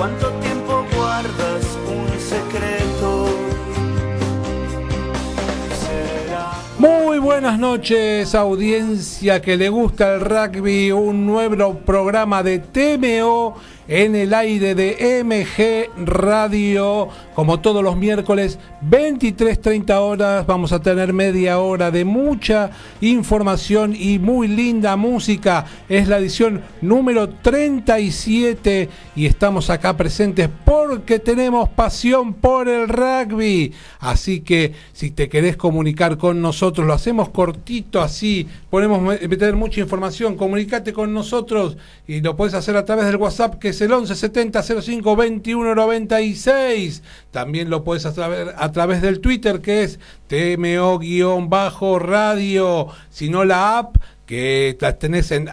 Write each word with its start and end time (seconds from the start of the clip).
¿Cuánto 0.00 0.30
tiempo 0.40 0.86
guardas 0.96 1.78
un 1.86 2.08
secreto? 2.18 3.26
Muy 6.78 7.18
buenas 7.18 7.58
noches, 7.58 8.34
audiencia 8.34 9.42
que 9.42 9.58
le 9.58 9.68
gusta 9.68 10.14
el 10.14 10.22
rugby, 10.22 10.90
un 10.90 11.26
nuevo 11.26 11.74
programa 11.80 12.42
de 12.42 12.60
TMO 12.60 13.56
en 13.90 14.14
el 14.14 14.32
aire 14.34 14.76
de 14.76 15.24
MG 15.24 16.06
Radio, 16.06 17.08
como 17.34 17.58
todos 17.58 17.82
los 17.82 17.96
miércoles, 17.96 18.56
23.30 18.88 19.98
horas. 19.98 20.46
Vamos 20.46 20.70
a 20.72 20.80
tener 20.80 21.12
media 21.12 21.58
hora 21.58 21.90
de 21.90 22.04
mucha 22.04 22.70
información 23.00 23.92
y 23.98 24.20
muy 24.20 24.46
linda 24.46 24.94
música. 24.94 25.66
Es 25.88 26.06
la 26.06 26.18
edición 26.18 26.62
número 26.80 27.30
37 27.30 28.88
y 29.16 29.26
estamos 29.26 29.70
acá 29.70 29.96
presentes 29.96 30.48
porque 30.64 31.18
tenemos 31.18 31.68
pasión 31.70 32.34
por 32.34 32.68
el 32.68 32.88
rugby. 32.88 33.72
Así 33.98 34.40
que 34.40 34.72
si 34.92 35.10
te 35.10 35.28
querés 35.28 35.56
comunicar 35.56 36.16
con 36.16 36.40
nosotros, 36.40 36.86
lo 36.86 36.92
hacemos 36.92 37.30
cortito 37.30 38.00
así, 38.00 38.46
podemos 38.70 39.02
meter 39.02 39.56
mucha 39.56 39.80
información, 39.80 40.36
comunicate 40.36 40.92
con 40.92 41.12
nosotros 41.12 41.76
y 42.06 42.20
lo 42.20 42.36
puedes 42.36 42.54
hacer 42.54 42.76
a 42.76 42.84
través 42.84 43.06
del 43.06 43.16
WhatsApp 43.16 43.58
que 43.58 43.70
es 43.70 43.79
el 43.80 43.92
11 43.92 44.14
70 44.14 44.62
05 44.62 45.16
21 45.16 45.74
96. 45.74 47.02
También 47.30 47.70
lo 47.70 47.84
puedes 47.84 48.06
hacer 48.06 48.54
a 48.56 48.72
través 48.72 49.02
del 49.02 49.20
Twitter 49.20 49.60
que 49.60 49.82
es 49.84 49.98
TMO-radio. 50.28 51.28
Si 53.10 53.28
no 53.28 53.44
la 53.44 53.78
app 53.78 53.96
que 54.26 54.76
la 54.80 54.98
tenés 54.98 55.30
en 55.32 55.48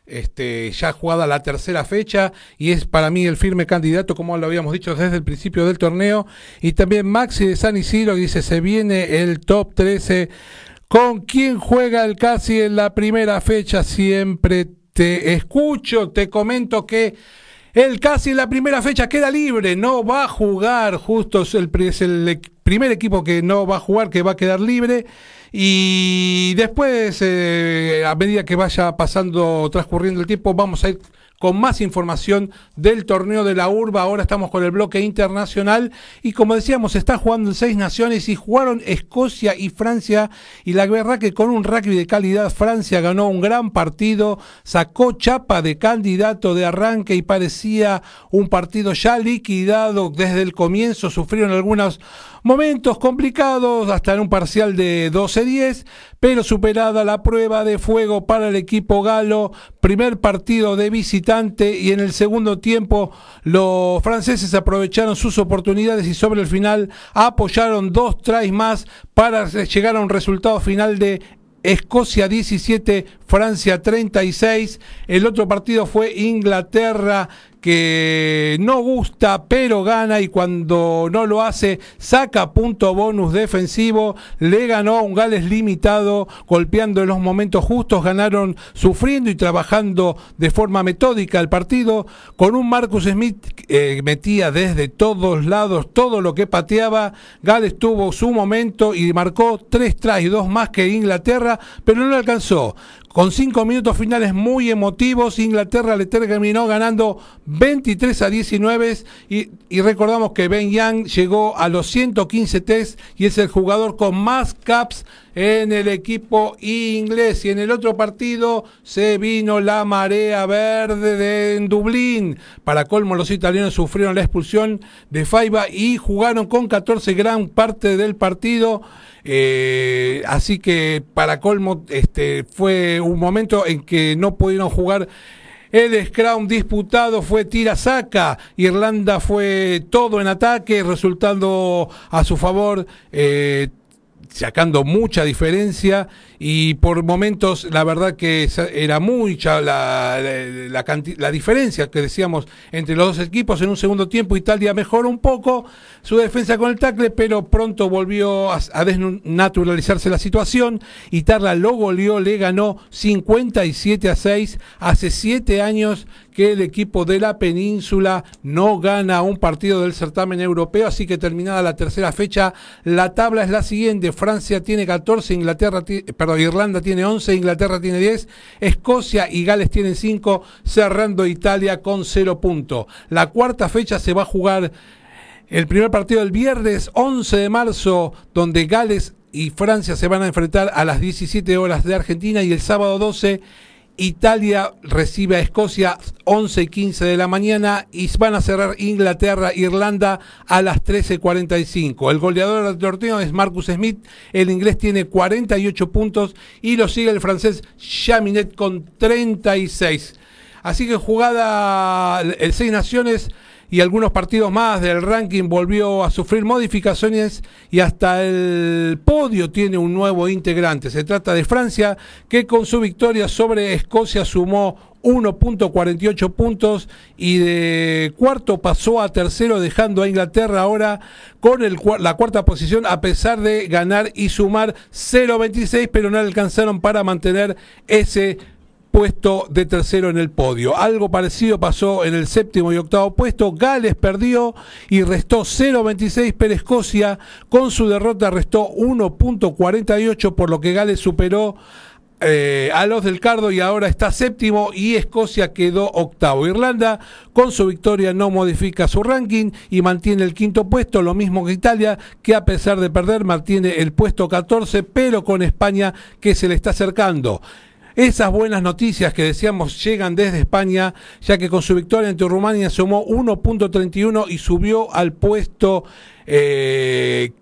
este, 0.06 0.70
ya 0.72 0.92
jugada 0.92 1.26
la 1.26 1.42
tercera 1.42 1.86
fecha 1.86 2.34
y 2.58 2.72
es 2.72 2.86
para 2.86 3.10
mí 3.10 3.26
el 3.26 3.38
firme 3.38 3.66
candidato, 3.66 4.16
como 4.16 4.38
lo 4.38 4.46
habíamos 4.46 4.74
dicho 4.74 4.96
desde 4.96 5.16
el 5.16 5.24
principio 5.24 5.66
del 5.66 5.78
torneo. 5.78 6.28
Y 6.62 6.74
también 6.74 7.08
Maxi 7.08 7.48
de 7.48 7.56
San 7.56 7.78
Isidro 7.78 8.16
dice, 8.16 8.42
se 8.42 8.62
viene 8.62 9.22
el 9.22 9.40
top 9.40 9.74
13. 9.74 10.30
¿Con 10.88 11.22
quién 11.22 11.58
juega 11.58 12.06
el 12.06 12.16
casi 12.16 12.62
en 12.62 12.76
la 12.76 12.94
primera 12.94 13.42
fecha? 13.42 13.84
Siempre 13.84 14.68
te 14.94 15.34
escucho, 15.34 16.12
te 16.12 16.30
comento 16.30 16.86
que 16.86 17.16
el 17.74 18.00
casi 18.00 18.30
en 18.30 18.38
la 18.38 18.50
primera 18.50 18.82
fecha 18.82 19.10
queda 19.10 19.32
libre, 19.32 19.76
no 19.76 20.04
va 20.04 20.26
a 20.26 20.28
jugar, 20.28 20.98
justo 20.98 21.42
es 21.42 21.56
el, 21.56 21.72
el 21.74 22.42
primer 22.64 22.92
equipo 22.92 23.24
que 23.24 23.42
no 23.42 23.66
va 23.66 23.78
a 23.78 23.80
jugar, 23.80 24.10
que 24.10 24.22
va 24.22 24.32
a 24.32 24.38
quedar 24.38 24.60
libre. 24.60 25.06
Y 25.52 26.54
después, 26.56 27.20
eh, 27.22 28.04
a 28.08 28.16
medida 28.16 28.44
que 28.46 28.56
vaya 28.56 28.96
pasando, 28.96 29.70
transcurriendo 29.72 30.22
el 30.22 30.28
tiempo, 30.28 30.54
vamos 30.54 30.84
a 30.84 30.90
ir 30.90 31.00
con 31.44 31.60
más 31.60 31.82
información 31.82 32.52
del 32.78 33.04
torneo 33.04 33.44
de 33.44 33.54
la 33.54 33.68
urba. 33.68 34.04
Ahora 34.04 34.22
estamos 34.22 34.50
con 34.50 34.64
el 34.64 34.72
bloque 34.72 35.02
internacional 35.02 35.92
y 36.22 36.32
como 36.32 36.56
decíamos, 36.56 36.96
está 36.96 37.18
jugando 37.18 37.50
en 37.50 37.56
seis 37.56 37.76
naciones 37.76 38.30
y 38.30 38.36
jugaron 38.36 38.82
Escocia 38.86 39.54
y 39.54 39.68
Francia 39.68 40.30
y 40.64 40.72
la 40.72 40.86
verdad 40.86 41.20
que 41.20 41.34
con 41.34 41.50
un 41.50 41.66
rugby 41.66 41.98
de 41.98 42.08
calidad 42.08 42.50
Francia 42.50 43.02
ganó 43.02 43.28
un 43.28 43.42
gran 43.42 43.72
partido, 43.72 44.40
sacó 44.64 45.12
chapa 45.12 45.62
de 45.62 45.78
candidato 45.78 46.56
de 46.56 46.64
arranque 46.64 47.14
y 47.14 47.24
parecía 47.24 48.04
un 48.32 48.48
partido 48.48 48.94
ya 48.94 49.20
liquidado 49.20 50.12
desde 50.12 50.44
el 50.44 50.54
comienzo, 50.54 51.10
sufrieron 51.10 51.52
algunas 51.52 52.00
Momentos 52.46 53.00
complicados 53.00 53.90
hasta 53.90 54.14
en 54.14 54.20
un 54.20 54.28
parcial 54.28 54.76
de 54.76 55.10
12-10, 55.14 55.86
pero 56.20 56.44
superada 56.44 57.06
la 57.06 57.24
prueba 57.24 57.64
de 57.64 57.80
fuego 57.80 58.26
para 58.26 58.50
el 58.50 58.58
equipo 58.58 59.02
galo, 59.02 59.54
primer 59.80 60.20
partido 60.20 60.76
de 60.76 60.90
visitante 60.90 61.80
y 61.80 61.94
en 61.94 62.02
el 62.02 62.12
segundo 62.12 62.60
tiempo 62.60 63.12
los 63.44 64.04
franceses 64.04 64.54
aprovecharon 64.54 65.16
sus 65.16 65.38
oportunidades 65.38 66.06
y 66.06 66.14
sobre 66.14 66.42
el 66.42 66.48
final 66.48 66.90
apoyaron 67.14 67.94
dos 67.94 68.18
tries 68.22 68.52
más 68.52 68.88
para 69.14 69.48
llegar 69.48 69.96
a 69.96 70.02
un 70.02 70.10
resultado 70.10 70.60
final 70.60 71.00
de 71.00 71.22
Escocia 71.64 72.28
17, 72.28 73.06
Francia 73.26 73.82
36. 73.82 74.82
El 75.08 75.26
otro 75.26 75.48
partido 75.48 75.86
fue 75.86 76.14
Inglaterra 76.14 77.30
que 77.64 78.58
no 78.60 78.82
gusta 78.82 79.46
pero 79.46 79.86
gana 79.86 80.20
y 80.20 80.28
cuando 80.28 81.08
no 81.10 81.26
lo 81.26 81.42
hace 81.42 81.80
saca 81.98 82.52
punto 82.52 82.94
bonus 82.94 83.32
defensivo, 83.32 84.18
le 84.40 84.68
ganó 84.68 84.98
a 84.98 85.02
un 85.02 85.14
Gales 85.14 85.46
limitado, 85.46 86.28
golpeando 86.46 87.02
en 87.02 87.08
los 87.08 87.20
momentos 87.20 87.64
justos, 87.64 88.04
ganaron 88.04 88.58
sufriendo 88.74 89.30
y 89.30 89.36
trabajando 89.36 90.18
de 90.38 90.52
forma 90.52 90.84
metódica 90.84 91.40
el 91.40 91.48
partido, 91.48 92.06
con 92.36 92.54
un 92.54 92.70
Marcus 92.70 93.06
Smith 93.06 93.38
eh, 93.70 94.02
metía 94.04 94.52
desde 94.52 94.90
todos 94.90 95.46
lados 95.46 95.94
todo 95.94 96.20
lo 96.20 96.36
que 96.36 96.48
pateaba, 96.48 97.14
Gales 97.44 97.80
tuvo 97.80 98.12
su 98.12 98.32
momento 98.32 98.94
y 98.94 99.14
marcó 99.14 99.58
tres 99.70 99.96
tries, 99.96 100.30
dos 100.30 100.50
más 100.50 100.70
que 100.70 100.90
Inglaterra, 100.90 101.58
pero 101.86 102.02
no 102.02 102.10
le 102.10 102.18
alcanzó. 102.18 102.76
Con 103.14 103.32
cinco 103.32 103.64
minutos 103.64 103.96
finales 103.96 104.34
muy 104.34 104.72
emotivos, 104.72 105.38
Inglaterra 105.38 105.96
le 105.96 106.08
terminó 106.08 106.66
ganando 106.66 107.20
23 107.46 108.20
a 108.24 108.30
19 108.32 108.98
y, 109.30 109.52
y, 109.70 109.82
recordamos 109.82 110.32
que 110.32 110.48
Ben 110.48 110.72
Young 110.72 111.06
llegó 111.06 111.56
a 111.56 111.70
los 111.70 111.86
115 111.92 112.62
test 112.62 113.00
y 113.16 113.28
es 113.28 113.38
el 113.38 113.50
jugador 113.50 113.98
con 113.98 114.16
más 114.16 114.56
caps 114.56 115.06
en 115.36 115.72
el 115.72 115.88
equipo 115.88 116.56
inglés. 116.60 117.46
Y 117.46 117.50
en 117.50 117.60
el 117.60 117.72
otro 117.72 117.96
partido 117.96 118.64
se 118.84 119.18
vino 119.18 119.60
la 119.60 119.86
marea 119.86 120.46
verde 120.46 121.18
de 121.18 121.56
en 121.56 121.70
Dublín. 121.70 122.40
Para 122.64 122.86
colmo, 122.86 123.16
los 123.16 123.32
italianos 123.32 123.74
sufrieron 123.74 124.16
la 124.16 124.22
expulsión 124.22 124.82
de 125.10 125.26
Faiba 125.26 125.70
y 125.70 125.98
jugaron 125.98 126.48
con 126.48 126.68
14 126.68 127.14
gran 127.14 127.48
parte 127.50 127.98
del 127.98 128.16
partido. 128.16 128.82
Eh, 129.24 130.22
así 130.26 130.60
que 130.60 131.04
para 131.14 131.40
colmo 131.40 131.86
este, 131.90 132.44
fue 132.44 133.00
un 133.00 133.20
momento 133.20 133.66
en 133.66 133.82
que 133.82 134.16
no 134.18 134.36
pudieron 134.36 134.70
jugar 134.70 135.08
el 135.74 136.06
scrum 136.06 136.48
disputado 136.48 137.24
fue 137.24 137.46
tira-saca. 137.46 138.38
Irlanda 138.58 139.20
fue 139.20 139.84
todo 139.90 140.22
en 140.22 140.28
ataque, 140.28 140.84
resultando 140.84 141.90
a 142.12 142.24
su 142.24 142.38
favor. 142.38 142.86
Eh, 143.12 143.70
sacando 144.30 144.84
mucha 144.84 145.24
diferencia 145.24 146.08
y 146.46 146.74
por 146.74 147.04
momentos 147.04 147.66
la 147.72 147.86
verdad 147.86 148.18
que 148.18 148.50
era 148.74 149.00
mucha 149.00 149.62
la, 149.62 150.20
la, 150.20 151.32
diferencia 151.32 151.90
que 151.90 152.02
decíamos 152.02 152.50
entre 152.74 152.98
los 152.98 153.16
dos 153.16 153.26
equipos. 153.26 153.62
En 153.62 153.70
un 153.70 153.78
segundo 153.78 154.10
tiempo 154.10 154.36
Italia 154.36 154.74
mejoró 154.74 155.08
un 155.08 155.20
poco 155.20 155.64
su 156.02 156.18
defensa 156.18 156.58
con 156.58 156.70
el 156.70 156.78
tackle, 156.78 157.12
pero 157.12 157.48
pronto 157.48 157.90
volvió 157.90 158.52
a, 158.52 158.60
a 158.74 158.84
desnaturalizarse 158.84 160.10
la 160.10 160.18
situación. 160.18 160.82
Italia 161.12 161.56
lo 161.56 161.76
goleó, 161.76 162.20
le 162.20 162.38
ganó 162.38 162.78
57 162.90 164.10
a 164.10 164.16
6 164.18 164.60
hace 164.80 165.12
7 165.12 165.62
años 165.62 166.08
que 166.34 166.52
el 166.52 166.62
equipo 166.62 167.06
de 167.06 167.20
la 167.20 167.40
península 167.40 168.24
no 168.42 168.80
gana 168.80 169.22
un 169.22 169.38
partido 169.38 169.82
del 169.82 169.94
certamen 169.94 170.42
europeo, 170.42 170.88
así 170.88 171.06
que 171.06 171.18
terminada 171.18 171.62
la 171.62 171.76
tercera 171.76 172.12
fecha, 172.12 172.54
la 172.84 173.14
tabla 173.14 173.44
es 173.44 173.50
la 173.50 173.64
siguiente, 173.64 174.12
Francia 174.12 174.64
tiene 174.64 174.86
14, 174.86 175.34
Inglaterra, 175.34 175.84
perdón, 176.18 176.33
Irlanda 176.38 176.82
tiene 176.82 177.06
11, 177.06 177.36
Inglaterra 177.36 177.80
tiene 177.80 178.00
10, 178.00 178.28
Escocia 178.60 179.30
y 179.30 179.46
Gales 179.46 179.70
tienen 179.70 179.96
5, 179.96 180.44
cerrando 180.64 181.26
Italia 181.26 181.82
con 181.82 182.06
0 182.06 182.40
puntos. 182.40 182.86
La 183.10 183.30
cuarta 183.30 183.70
fecha 183.70 184.00
se 184.00 184.14
va 184.14 184.24
a 184.24 184.26
jugar 184.26 184.72
el 185.48 185.68
primer 185.68 185.92
partido 185.92 186.22
el 186.22 186.32
viernes 186.32 186.90
11 186.94 187.38
de 187.38 187.50
marzo, 187.50 188.14
donde 188.34 188.66
Gales 188.66 189.14
y 189.32 189.50
Francia 189.50 189.96
se 189.96 190.08
van 190.08 190.22
a 190.22 190.28
enfrentar 190.28 190.72
a 190.74 190.86
las 190.86 191.00
17 191.02 191.58
horas 191.58 191.84
de 191.84 191.96
Argentina 191.96 192.44
y 192.44 192.54
el 192.54 192.62
sábado 192.62 193.00
12 193.00 193.42
Italia 193.98 194.74
recibe 194.82 195.36
a 195.36 195.40
Escocia 195.40 195.98
11 196.24 196.64
y 196.64 196.68
15 196.68 197.06
de 197.06 197.18
la 197.18 197.28
mañana 197.28 197.88
y 197.92 198.10
van 198.18 198.34
a 198.34 198.42
cerrar 198.42 198.76
Inglaterra, 198.80 199.54
Irlanda 199.54 200.20
a 200.48 200.62
las 200.64 200.84
13.45. 200.84 202.10
El 202.10 202.18
goleador 202.18 202.66
del 202.66 202.78
torneo 202.78 203.20
es 203.20 203.32
Marcus 203.32 203.68
Smith, 203.68 204.04
el 204.32 204.50
inglés 204.50 204.78
tiene 204.78 205.06
48 205.06 205.92
puntos 205.92 206.36
y 206.62 206.76
lo 206.76 206.88
sigue 206.88 207.12
el 207.12 207.22
francés 207.22 207.62
Chaminet 207.78 208.56
con 208.56 208.86
36. 208.98 210.16
Así 210.64 210.88
que 210.88 210.96
jugada 210.96 212.22
el 212.22 212.54
Seis 212.54 212.72
Naciones 212.72 213.30
y 213.74 213.82
algunos 213.82 214.12
partidos 214.12 214.52
más 214.52 214.82
del 214.82 215.02
ranking 215.02 215.50
volvió 215.50 216.04
a 216.04 216.12
sufrir 216.12 216.46
modificaciones 216.46 217.42
y 217.72 217.80
hasta 217.80 218.24
el 218.24 219.00
podio 219.04 219.50
tiene 219.50 219.80
un 219.80 219.96
nuevo 219.96 220.30
integrante. 220.30 220.92
Se 220.92 221.04
trata 221.04 221.34
de 221.34 221.44
Francia 221.44 221.98
que 222.30 222.46
con 222.46 222.68
su 222.68 222.80
victoria 222.80 223.28
sobre 223.28 223.74
Escocia 223.74 224.26
sumó 224.26 224.78
1.48 225.02 226.34
puntos 226.34 226.88
y 227.18 227.40
de 227.40 228.14
cuarto 228.16 228.62
pasó 228.62 229.02
a 229.02 229.10
tercero 229.10 229.60
dejando 229.60 230.04
a 230.04 230.08
Inglaterra 230.08 230.62
ahora 230.62 231.00
con 231.40 231.62
la 232.00 232.14
cuarta 232.14 232.46
posición 232.46 232.86
a 232.86 233.02
pesar 233.02 233.42
de 233.42 233.66
ganar 233.68 234.12
y 234.14 234.30
sumar 234.30 234.76
0.26 234.94 235.90
pero 235.92 236.12
no 236.12 236.20
alcanzaron 236.20 236.80
para 236.80 237.04
mantener 237.04 237.58
ese 237.88 238.38
puesto 238.94 239.48
de 239.50 239.66
tercero 239.66 240.12
en 240.12 240.20
el 240.20 240.30
podio. 240.30 240.78
Algo 240.78 241.10
parecido 241.10 241.60
pasó 241.60 242.06
en 242.06 242.14
el 242.14 242.28
séptimo 242.28 242.72
y 242.72 242.78
octavo 242.78 243.16
puesto. 243.16 243.52
Gales 243.52 243.96
perdió 243.96 244.54
y 244.88 245.02
restó 245.02 245.40
0.26, 245.40 246.36
pero 246.38 246.54
Escocia 246.54 247.18
con 247.50 247.72
su 247.72 247.90
derrota 247.90 248.30
restó 248.30 248.70
1.48, 248.70 250.36
por 250.36 250.52
lo 250.52 250.62
que 250.62 250.74
Gales 250.74 251.00
superó 251.00 251.56
eh, 252.22 252.70
a 252.72 252.86
los 252.86 253.04
del 253.04 253.20
Cardo 253.20 253.50
y 253.50 253.62
ahora 253.62 253.88
está 253.88 254.12
séptimo 254.12 254.70
y 254.76 254.94
Escocia 254.94 255.54
quedó 255.54 255.90
octavo. 255.90 256.46
Irlanda 256.46 257.00
con 257.34 257.52
su 257.52 257.66
victoria 257.66 258.14
no 258.14 258.30
modifica 258.30 258.88
su 258.88 259.02
ranking 259.02 259.50
y 259.72 259.82
mantiene 259.82 260.24
el 260.24 260.36
quinto 260.36 260.70
puesto, 260.70 261.02
lo 261.02 261.16
mismo 261.16 261.44
que 261.44 261.54
Italia, 261.54 261.98
que 262.22 262.36
a 262.36 262.46
pesar 262.46 262.80
de 262.80 262.92
perder 262.92 263.24
mantiene 263.24 263.78
el 263.80 263.92
puesto 263.92 264.30
14, 264.30 264.84
pero 264.84 265.24
con 265.24 265.42
España 265.42 265.96
que 266.20 266.36
se 266.36 266.48
le 266.48 266.54
está 266.54 266.70
acercando. 266.70 267.42
Esas 267.96 268.32
buenas 268.32 268.64
noticias 268.64 269.14
que 269.14 269.22
decíamos 269.22 269.84
llegan 269.84 270.16
desde 270.16 270.40
España, 270.40 270.96
ya 271.22 271.38
que 271.38 271.48
con 271.48 271.62
su 271.62 271.76
victoria 271.76 272.10
ante 272.10 272.28
Rumania 272.28 272.72
sumó 272.72 273.06
1.31 273.06 274.26
y 274.30 274.40
subió 274.40 274.92
al 274.92 275.14
puesto 275.14 275.84
eh, 276.26 277.34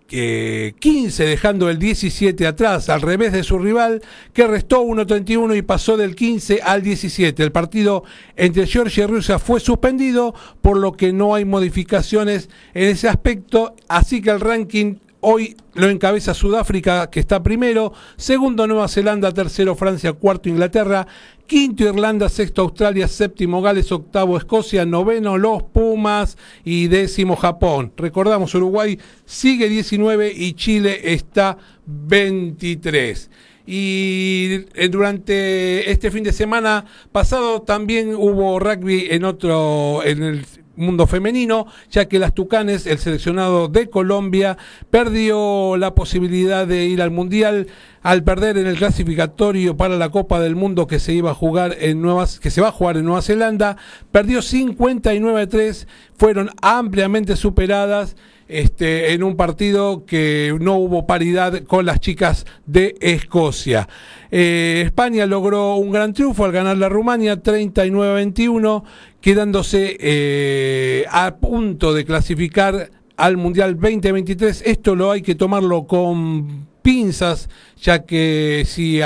15, 0.77 1.23
dejando 1.23 1.69
el 1.69 1.79
17 1.79 2.45
atrás, 2.45 2.89
al 2.89 3.01
revés 3.01 3.31
de 3.31 3.43
su 3.43 3.59
rival, 3.59 4.01
que 4.33 4.45
restó 4.45 4.83
1.31 4.83 5.55
y 5.55 5.61
pasó 5.61 5.95
del 5.95 6.15
15 6.17 6.59
al 6.61 6.81
17. 6.81 7.41
El 7.41 7.53
partido 7.53 8.03
entre 8.35 8.67
Georgia 8.67 9.05
y 9.05 9.07
Rusia 9.07 9.39
fue 9.39 9.61
suspendido, 9.61 10.35
por 10.61 10.77
lo 10.77 10.91
que 10.91 11.13
no 11.13 11.33
hay 11.33 11.45
modificaciones 11.45 12.49
en 12.73 12.89
ese 12.89 13.07
aspecto, 13.07 13.73
así 13.87 14.21
que 14.21 14.31
el 14.31 14.41
ranking 14.41 14.95
Hoy 15.23 15.55
lo 15.75 15.87
encabeza 15.87 16.33
Sudáfrica, 16.33 17.11
que 17.11 17.19
está 17.19 17.43
primero, 17.43 17.93
segundo 18.17 18.65
Nueva 18.65 18.87
Zelanda, 18.87 19.31
tercero 19.31 19.75
Francia, 19.75 20.13
cuarto 20.13 20.49
Inglaterra, 20.49 21.05
quinto 21.45 21.83
Irlanda, 21.83 22.27
sexto 22.27 22.63
Australia, 22.63 23.07
séptimo 23.07 23.61
Gales, 23.61 23.91
octavo 23.91 24.35
Escocia, 24.35 24.83
noveno 24.83 25.37
los 25.37 25.61
Pumas 25.61 26.39
y 26.63 26.87
décimo 26.87 27.35
Japón. 27.35 27.93
Recordamos, 27.95 28.55
Uruguay 28.55 28.97
sigue 29.23 29.69
19 29.69 30.33
y 30.35 30.53
Chile 30.53 30.99
está 31.13 31.55
23. 31.85 33.29
Y 33.67 34.65
eh, 34.73 34.89
durante 34.89 35.91
este 35.91 36.09
fin 36.09 36.23
de 36.23 36.33
semana 36.33 36.83
pasado 37.11 37.61
también 37.61 38.15
hubo 38.15 38.59
rugby 38.59 39.09
en 39.11 39.23
otro, 39.25 40.01
en 40.03 40.23
el 40.23 40.45
mundo 40.75 41.07
femenino, 41.07 41.67
ya 41.89 42.05
que 42.05 42.19
las 42.19 42.33
Tucanes, 42.33 42.87
el 42.87 42.97
seleccionado 42.97 43.67
de 43.67 43.89
Colombia, 43.89 44.57
perdió 44.89 45.77
la 45.77 45.93
posibilidad 45.95 46.65
de 46.67 46.85
ir 46.85 47.01
al 47.01 47.11
Mundial 47.11 47.67
al 48.01 48.23
perder 48.23 48.57
en 48.57 48.67
el 48.67 48.77
clasificatorio 48.77 49.77
para 49.77 49.97
la 49.97 50.09
Copa 50.09 50.39
del 50.39 50.55
Mundo 50.55 50.87
que 50.87 50.99
se 50.99 51.13
iba 51.13 51.31
a 51.31 51.35
jugar 51.35 51.75
en 51.79 52.01
Nuevas, 52.01 52.39
que 52.39 52.49
se 52.49 52.61
va 52.61 52.69
a 52.69 52.71
jugar 52.71 52.97
en 52.97 53.05
Nueva 53.05 53.21
Zelanda, 53.21 53.77
perdió 54.11 54.39
59-3, 54.39 55.87
fueron 56.15 56.49
ampliamente 56.61 57.35
superadas 57.35 58.15
este, 58.51 59.13
en 59.13 59.23
un 59.23 59.37
partido 59.37 60.05
que 60.05 60.55
no 60.59 60.75
hubo 60.75 61.07
paridad 61.07 61.63
con 61.63 61.85
las 61.85 62.01
chicas 62.01 62.45
de 62.65 62.95
Escocia. 62.99 63.87
Eh, 64.29 64.83
España 64.85 65.25
logró 65.25 65.75
un 65.75 65.91
gran 65.91 66.13
triunfo 66.13 66.43
al 66.43 66.51
ganar 66.51 66.77
la 66.77 66.89
Rumania 66.89 67.41
39-21, 67.41 68.83
quedándose 69.21 69.97
eh, 69.99 71.05
a 71.09 71.37
punto 71.37 71.93
de 71.93 72.03
clasificar 72.03 72.91
al 73.15 73.37
Mundial 73.37 73.75
2023. 73.75 74.63
Esto 74.65 74.95
lo 74.95 75.11
hay 75.11 75.21
que 75.21 75.35
tomarlo 75.35 75.87
con 75.87 76.67
pinzas, 76.81 77.49
ya 77.81 78.05
que 78.05 78.63
si 78.65 78.99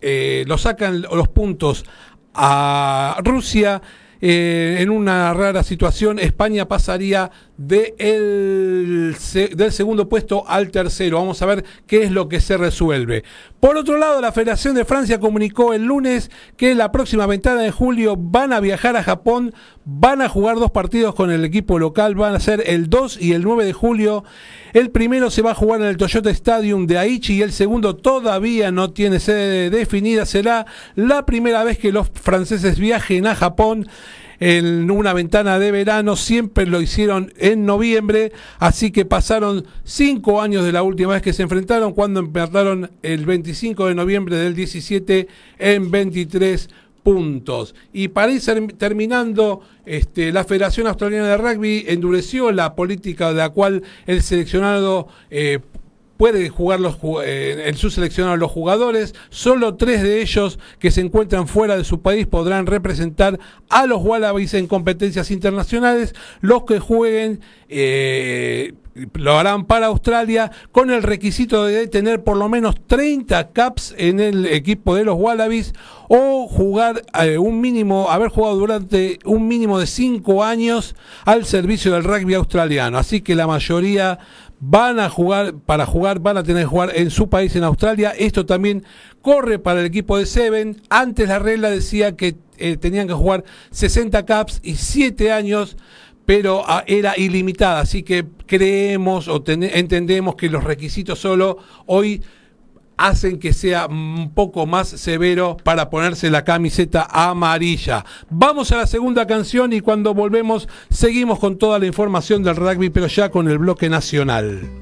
eh, 0.00 0.44
lo 0.46 0.58
sacan 0.58 1.02
los 1.02 1.28
puntos 1.28 1.84
a 2.34 3.18
Rusia, 3.24 3.82
en 4.24 4.88
una 4.88 5.34
rara 5.34 5.64
situación, 5.64 6.20
España 6.20 6.68
pasaría 6.68 7.32
de 7.56 7.94
el, 7.98 9.14
del 9.54 9.72
segundo 9.72 10.08
puesto 10.08 10.44
al 10.48 10.70
tercero. 10.70 11.18
Vamos 11.18 11.42
a 11.42 11.46
ver 11.46 11.64
qué 11.86 12.02
es 12.02 12.10
lo 12.10 12.28
que 12.28 12.40
se 12.40 12.56
resuelve. 12.56 13.24
Por 13.60 13.76
otro 13.76 13.98
lado, 13.98 14.20
la 14.20 14.32
Federación 14.32 14.74
de 14.74 14.84
Francia 14.84 15.20
comunicó 15.20 15.72
el 15.74 15.84
lunes 15.84 16.30
que 16.56 16.74
la 16.74 16.90
próxima 16.90 17.26
ventana 17.26 17.60
de 17.60 17.70
julio 17.70 18.16
van 18.16 18.52
a 18.52 18.60
viajar 18.60 18.96
a 18.96 19.04
Japón, 19.04 19.54
van 19.84 20.22
a 20.22 20.28
jugar 20.28 20.56
dos 20.56 20.70
partidos 20.70 21.14
con 21.14 21.30
el 21.30 21.44
equipo 21.44 21.78
local, 21.78 22.14
van 22.14 22.34
a 22.34 22.40
ser 22.40 22.64
el 22.66 22.88
2 22.88 23.18
y 23.20 23.32
el 23.32 23.42
9 23.42 23.64
de 23.64 23.72
julio. 23.72 24.24
El 24.72 24.90
primero 24.90 25.30
se 25.30 25.42
va 25.42 25.52
a 25.52 25.54
jugar 25.54 25.80
en 25.80 25.86
el 25.86 25.96
Toyota 25.96 26.30
Stadium 26.30 26.86
de 26.86 26.98
Aichi 26.98 27.34
y 27.34 27.42
el 27.42 27.52
segundo 27.52 27.94
todavía 27.94 28.72
no 28.72 28.90
tiene 28.90 29.20
sede 29.20 29.70
definida. 29.70 30.26
Será 30.26 30.66
la 30.94 31.26
primera 31.26 31.62
vez 31.62 31.78
que 31.78 31.92
los 31.92 32.10
franceses 32.10 32.78
viajen 32.78 33.26
a 33.26 33.36
Japón 33.36 33.86
en 34.44 34.90
una 34.90 35.12
ventana 35.12 35.60
de 35.60 35.70
verano, 35.70 36.16
siempre 36.16 36.66
lo 36.66 36.82
hicieron 36.82 37.32
en 37.38 37.64
noviembre, 37.64 38.32
así 38.58 38.90
que 38.90 39.04
pasaron 39.04 39.64
cinco 39.84 40.42
años 40.42 40.64
de 40.64 40.72
la 40.72 40.82
última 40.82 41.12
vez 41.12 41.22
que 41.22 41.32
se 41.32 41.44
enfrentaron, 41.44 41.92
cuando 41.92 42.18
empataron 42.18 42.90
el 43.04 43.24
25 43.24 43.86
de 43.86 43.94
noviembre 43.94 44.34
del 44.34 44.56
17 44.56 45.28
en 45.60 45.92
23 45.92 46.70
puntos. 47.04 47.76
Y 47.92 48.08
para 48.08 48.32
ir 48.32 48.42
terminando, 48.78 49.60
este, 49.86 50.32
la 50.32 50.42
Federación 50.42 50.88
Australiana 50.88 51.28
de 51.28 51.36
Rugby 51.36 51.84
endureció 51.86 52.50
la 52.50 52.74
política 52.74 53.28
de 53.28 53.36
la 53.36 53.50
cual 53.50 53.84
el 54.08 54.22
seleccionado 54.22 55.06
eh, 55.30 55.60
puede 56.22 56.50
jugar 56.50 56.78
los, 56.78 56.98
eh, 57.24 57.64
en 57.66 57.76
su 57.76 57.90
seleccionado 57.90 58.36
los 58.36 58.52
jugadores. 58.52 59.12
Solo 59.28 59.74
tres 59.74 60.04
de 60.04 60.22
ellos 60.22 60.60
que 60.78 60.92
se 60.92 61.00
encuentran 61.00 61.48
fuera 61.48 61.76
de 61.76 61.82
su 61.82 62.00
país 62.00 62.28
podrán 62.28 62.66
representar 62.66 63.40
a 63.68 63.86
los 63.86 64.00
Wallabies 64.04 64.54
en 64.54 64.68
competencias 64.68 65.32
internacionales. 65.32 66.14
Los 66.40 66.62
que 66.62 66.78
jueguen 66.78 67.40
eh, 67.68 68.74
lo 69.14 69.36
harán 69.36 69.64
para 69.64 69.86
Australia 69.86 70.52
con 70.70 70.92
el 70.92 71.02
requisito 71.02 71.64
de 71.64 71.88
tener 71.88 72.22
por 72.22 72.36
lo 72.36 72.48
menos 72.48 72.76
30 72.86 73.50
caps 73.50 73.92
en 73.98 74.20
el 74.20 74.46
equipo 74.46 74.94
de 74.94 75.04
los 75.04 75.16
Wallabies 75.18 75.72
o 76.06 76.46
jugar 76.46 77.02
eh, 77.20 77.36
un 77.36 77.60
mínimo, 77.60 78.10
haber 78.10 78.28
jugado 78.28 78.54
durante 78.56 79.18
un 79.24 79.48
mínimo 79.48 79.80
de 79.80 79.88
5 79.88 80.44
años 80.44 80.94
al 81.24 81.46
servicio 81.46 81.94
del 81.94 82.04
rugby 82.04 82.34
australiano. 82.34 82.98
Así 82.98 83.22
que 83.22 83.34
la 83.34 83.48
mayoría 83.48 84.20
van 84.64 85.00
a 85.00 85.10
jugar, 85.10 85.54
para 85.66 85.86
jugar, 85.86 86.20
van 86.20 86.36
a 86.36 86.44
tener 86.44 86.62
que 86.62 86.68
jugar 86.68 86.92
en 86.94 87.10
su 87.10 87.28
país, 87.28 87.56
en 87.56 87.64
Australia. 87.64 88.12
Esto 88.16 88.46
también 88.46 88.84
corre 89.20 89.58
para 89.58 89.80
el 89.80 89.86
equipo 89.86 90.16
de 90.16 90.24
Seven. 90.24 90.80
Antes 90.88 91.28
la 91.28 91.40
regla 91.40 91.68
decía 91.68 92.14
que 92.14 92.36
eh, 92.58 92.76
tenían 92.76 93.08
que 93.08 93.12
jugar 93.12 93.42
60 93.72 94.24
caps 94.24 94.60
y 94.62 94.76
7 94.76 95.32
años, 95.32 95.76
pero 96.26 96.62
ah, 96.64 96.84
era 96.86 97.18
ilimitada. 97.18 97.80
Así 97.80 98.04
que 98.04 98.24
creemos 98.46 99.26
o 99.26 99.42
entendemos 99.46 100.36
que 100.36 100.48
los 100.48 100.62
requisitos 100.62 101.18
solo 101.18 101.58
hoy 101.86 102.22
hacen 102.96 103.38
que 103.38 103.52
sea 103.52 103.86
un 103.86 104.32
poco 104.34 104.66
más 104.66 104.88
severo 104.88 105.56
para 105.62 105.90
ponerse 105.90 106.30
la 106.30 106.44
camiseta 106.44 107.06
amarilla. 107.10 108.04
Vamos 108.30 108.72
a 108.72 108.78
la 108.78 108.86
segunda 108.86 109.26
canción 109.26 109.72
y 109.72 109.80
cuando 109.80 110.14
volvemos 110.14 110.68
seguimos 110.90 111.38
con 111.38 111.58
toda 111.58 111.78
la 111.78 111.86
información 111.86 112.42
del 112.42 112.56
rugby, 112.56 112.90
pero 112.90 113.06
ya 113.06 113.30
con 113.30 113.48
el 113.48 113.58
bloque 113.58 113.88
nacional. 113.88 114.81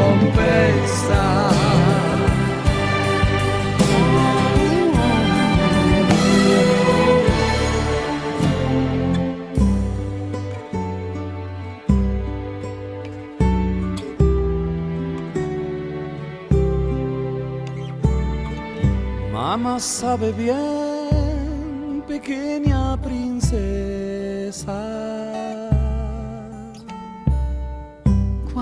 recompensa. 0.00 1.22
Mamá 19.32 19.78
sabe 19.80 20.32
bien, 20.32 22.02
pequeña 22.06 22.96
princesa, 23.02 24.72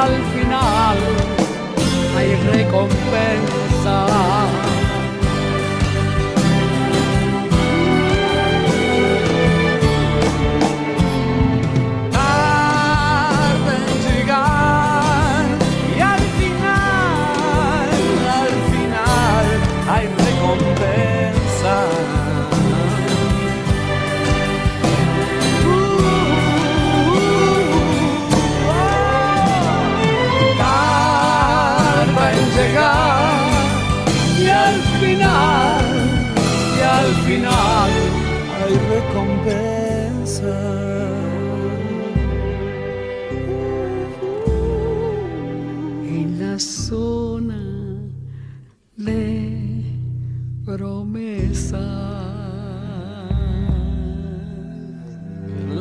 al 0.00 0.14
final 0.34 0.96
hay 2.16 2.34
recompensa. 2.56 4.31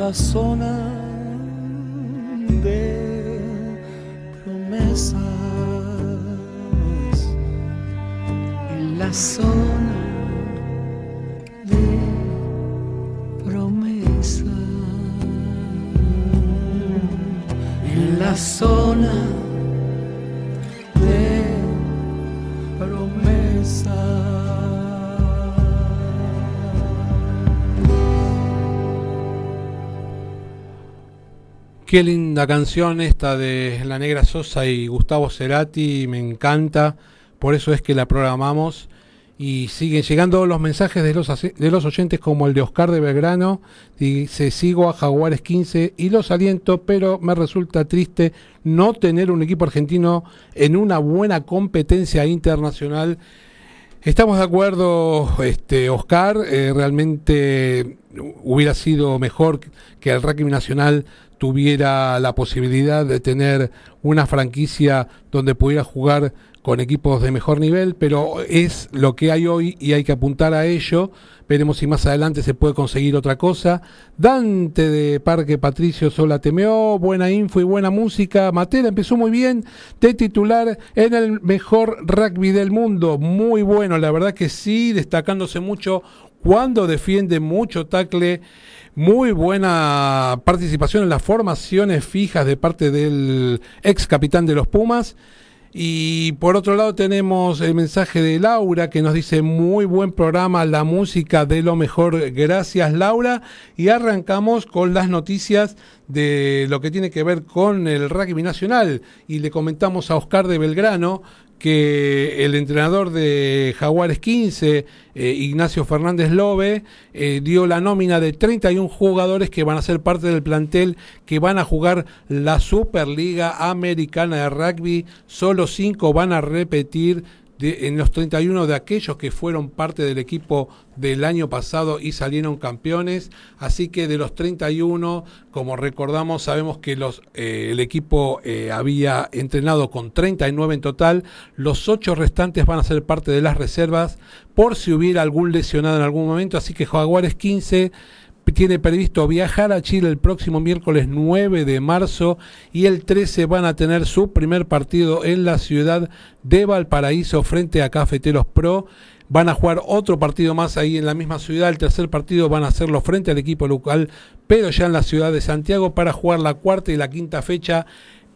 La 0.01 0.11
zona 0.11 0.79
de 2.63 3.39
promesas. 4.43 5.21
En 8.71 8.97
la 8.97 9.13
zona 9.13 9.99
de 11.65 11.85
promesa. 13.45 14.55
En 17.85 18.17
la 18.17 18.35
zona 18.35 19.40
Qué 31.91 32.03
linda 32.03 32.47
canción 32.47 33.01
esta 33.01 33.35
de 33.35 33.81
La 33.83 33.99
Negra 33.99 34.23
Sosa 34.23 34.65
y 34.65 34.87
Gustavo 34.87 35.29
Cerati, 35.29 36.07
me 36.07 36.19
encanta, 36.19 36.95
por 37.37 37.53
eso 37.53 37.73
es 37.73 37.81
que 37.81 37.93
la 37.93 38.07
programamos. 38.07 38.87
Y 39.37 39.67
siguen 39.67 40.01
llegando 40.03 40.45
los 40.45 40.61
mensajes 40.61 41.03
de 41.03 41.13
los, 41.13 41.27
de 41.27 41.69
los 41.69 41.83
oyentes 41.83 42.21
como 42.21 42.47
el 42.47 42.53
de 42.53 42.61
Oscar 42.61 42.91
de 42.91 43.01
Belgrano, 43.01 43.61
dice 43.99 44.51
sigo 44.51 44.87
a 44.87 44.93
Jaguares 44.93 45.41
15 45.41 45.95
y 45.97 46.11
los 46.11 46.31
aliento, 46.31 46.83
pero 46.83 47.19
me 47.19 47.35
resulta 47.35 47.83
triste 47.83 48.31
no 48.63 48.93
tener 48.93 49.29
un 49.29 49.43
equipo 49.43 49.65
argentino 49.65 50.23
en 50.55 50.77
una 50.77 50.97
buena 50.97 51.41
competencia 51.41 52.25
internacional. 52.25 53.17
Estamos 54.01 54.37
de 54.37 54.45
acuerdo, 54.45 55.29
este, 55.43 55.89
Oscar, 55.89 56.37
eh, 56.47 56.71
realmente 56.73 57.97
hubiera 58.43 58.75
sido 58.75 59.19
mejor 59.19 59.59
que 59.99 60.11
el 60.11 60.21
rugby 60.21 60.45
nacional 60.45 61.05
tuviera 61.41 62.19
la 62.19 62.35
posibilidad 62.35 63.03
de 63.03 63.19
tener 63.19 63.71
una 64.03 64.27
franquicia 64.27 65.07
donde 65.31 65.55
pudiera 65.55 65.83
jugar 65.83 66.35
con 66.61 66.79
equipos 66.79 67.19
de 67.23 67.31
mejor 67.31 67.59
nivel, 67.59 67.95
pero 67.95 68.41
es 68.47 68.89
lo 68.91 69.15
que 69.15 69.31
hay 69.31 69.47
hoy 69.47 69.75
y 69.79 69.93
hay 69.93 70.03
que 70.03 70.11
apuntar 70.11 70.53
a 70.53 70.67
ello. 70.67 71.09
Veremos 71.49 71.77
si 71.77 71.87
más 71.87 72.05
adelante 72.05 72.43
se 72.43 72.53
puede 72.53 72.75
conseguir 72.75 73.15
otra 73.15 73.39
cosa. 73.39 73.81
Dante 74.19 74.87
de 74.87 75.19
Parque 75.19 75.57
Patricio 75.57 76.11
Sola 76.11 76.37
Temeó, 76.37 76.99
buena 76.99 77.31
info 77.31 77.59
y 77.59 77.63
buena 77.63 77.89
música. 77.89 78.51
Matera 78.51 78.89
empezó 78.89 79.17
muy 79.17 79.31
bien 79.31 79.65
de 79.99 80.13
titular 80.13 80.77
en 80.93 81.13
el 81.15 81.41
mejor 81.41 81.97
rugby 82.05 82.51
del 82.51 82.69
mundo. 82.69 83.17
Muy 83.17 83.63
bueno, 83.63 83.97
la 83.97 84.11
verdad 84.11 84.35
que 84.35 84.47
sí, 84.47 84.93
destacándose 84.93 85.59
mucho 85.59 86.03
cuando 86.43 86.85
defiende 86.85 87.39
mucho 87.39 87.87
tackle. 87.87 88.41
Muy 88.95 89.31
buena 89.31 90.41
participación 90.43 91.03
en 91.03 91.09
las 91.09 91.21
formaciones 91.21 92.03
fijas 92.03 92.45
de 92.45 92.57
parte 92.57 92.91
del 92.91 93.61
ex 93.83 94.05
capitán 94.05 94.45
de 94.45 94.53
los 94.53 94.67
Pumas. 94.67 95.15
Y 95.71 96.33
por 96.33 96.57
otro 96.57 96.75
lado 96.75 96.93
tenemos 96.93 97.61
el 97.61 97.73
mensaje 97.73 98.21
de 98.21 98.41
Laura 98.41 98.89
que 98.89 99.01
nos 99.01 99.13
dice 99.13 99.41
muy 99.41 99.85
buen 99.85 100.11
programa, 100.11 100.65
la 100.65 100.83
música 100.83 101.45
de 101.45 101.63
lo 101.63 101.77
mejor. 101.77 102.31
Gracias 102.31 102.91
Laura. 102.91 103.43
Y 103.77 103.87
arrancamos 103.87 104.65
con 104.65 104.93
las 104.93 105.07
noticias 105.07 105.77
de 106.11 106.67
lo 106.69 106.81
que 106.81 106.91
tiene 106.91 107.09
que 107.09 107.23
ver 107.23 107.43
con 107.43 107.87
el 107.87 108.09
rugby 108.09 108.43
nacional. 108.43 109.01
Y 109.27 109.39
le 109.39 109.51
comentamos 109.51 110.11
a 110.11 110.15
Oscar 110.15 110.47
de 110.47 110.57
Belgrano 110.57 111.21
que 111.61 112.43
el 112.43 112.55
entrenador 112.55 113.11
de 113.11 113.75
Jaguares 113.77 114.17
15, 114.17 114.85
eh, 115.13 115.29
Ignacio 115.29 115.85
Fernández 115.85 116.31
Lobe, 116.31 116.83
eh, 117.13 117.39
dio 117.43 117.67
la 117.67 117.79
nómina 117.79 118.19
de 118.19 118.33
31 118.33 118.89
jugadores 118.89 119.51
que 119.51 119.63
van 119.63 119.77
a 119.77 119.83
ser 119.83 120.01
parte 120.01 120.25
del 120.25 120.41
plantel 120.41 120.97
que 121.27 121.37
van 121.37 121.59
a 121.59 121.63
jugar 121.63 122.07
la 122.27 122.59
Superliga 122.59 123.69
Americana 123.69 124.37
de 124.37 124.49
Rugby. 124.49 125.05
Solo 125.27 125.67
5 125.67 126.11
van 126.13 126.33
a 126.33 126.41
repetir 126.41 127.25
en 127.61 127.97
los 127.97 128.11
31 128.11 128.67
de 128.67 128.75
aquellos 128.75 129.17
que 129.17 129.31
fueron 129.31 129.69
parte 129.69 130.03
del 130.03 130.17
equipo 130.17 130.69
del 130.95 131.23
año 131.23 131.49
pasado 131.49 131.99
y 131.99 132.11
salieron 132.11 132.57
campeones. 132.57 133.31
Así 133.57 133.89
que 133.89 134.07
de 134.07 134.17
los 134.17 134.35
31, 134.35 135.23
como 135.51 135.75
recordamos, 135.75 136.43
sabemos 136.43 136.79
que 136.79 136.95
los, 136.95 137.21
eh, 137.33 137.69
el 137.71 137.79
equipo 137.79 138.41
eh, 138.43 138.71
había 138.71 139.29
entrenado 139.31 139.89
con 139.89 140.11
39 140.11 140.73
en 140.75 140.81
total. 140.81 141.23
Los 141.55 141.87
8 141.87 142.15
restantes 142.15 142.65
van 142.65 142.79
a 142.79 142.83
ser 142.83 143.03
parte 143.03 143.31
de 143.31 143.41
las 143.41 143.57
reservas 143.57 144.17
por 144.53 144.75
si 144.75 144.91
hubiera 144.91 145.21
algún 145.21 145.51
lesionado 145.51 145.97
en 145.97 146.03
algún 146.03 146.27
momento. 146.27 146.57
Así 146.57 146.73
que 146.73 146.85
Jaguares 146.85 147.35
15 147.35 147.91
tiene 148.53 148.79
previsto 148.79 149.27
viajar 149.27 149.71
a 149.71 149.81
Chile 149.81 150.09
el 150.09 150.17
próximo 150.17 150.59
miércoles 150.59 151.07
9 151.07 151.65
de 151.65 151.79
marzo 151.79 152.37
y 152.71 152.85
el 152.85 153.05
13 153.05 153.45
van 153.45 153.65
a 153.65 153.75
tener 153.75 154.05
su 154.05 154.33
primer 154.33 154.67
partido 154.67 155.23
en 155.23 155.45
la 155.45 155.57
ciudad 155.57 156.09
de 156.43 156.65
Valparaíso 156.65 157.43
frente 157.43 157.83
a 157.83 157.89
Cafeteros 157.89 158.45
Pro. 158.45 158.87
Van 159.29 159.47
a 159.47 159.53
jugar 159.53 159.81
otro 159.85 160.19
partido 160.19 160.53
más 160.53 160.75
ahí 160.75 160.97
en 160.97 161.05
la 161.05 161.13
misma 161.13 161.39
ciudad. 161.39 161.69
El 161.69 161.77
tercer 161.77 162.09
partido 162.09 162.49
van 162.49 162.63
a 162.63 162.67
hacerlo 162.67 162.99
frente 162.99 163.31
al 163.31 163.37
equipo 163.37 163.67
local, 163.67 164.09
pero 164.47 164.69
ya 164.69 164.87
en 164.87 164.93
la 164.93 165.03
ciudad 165.03 165.31
de 165.31 165.39
Santiago 165.39 165.95
para 165.95 166.11
jugar 166.11 166.41
la 166.41 166.55
cuarta 166.55 166.91
y 166.91 166.97
la 166.97 167.09
quinta 167.09 167.41
fecha 167.41 167.85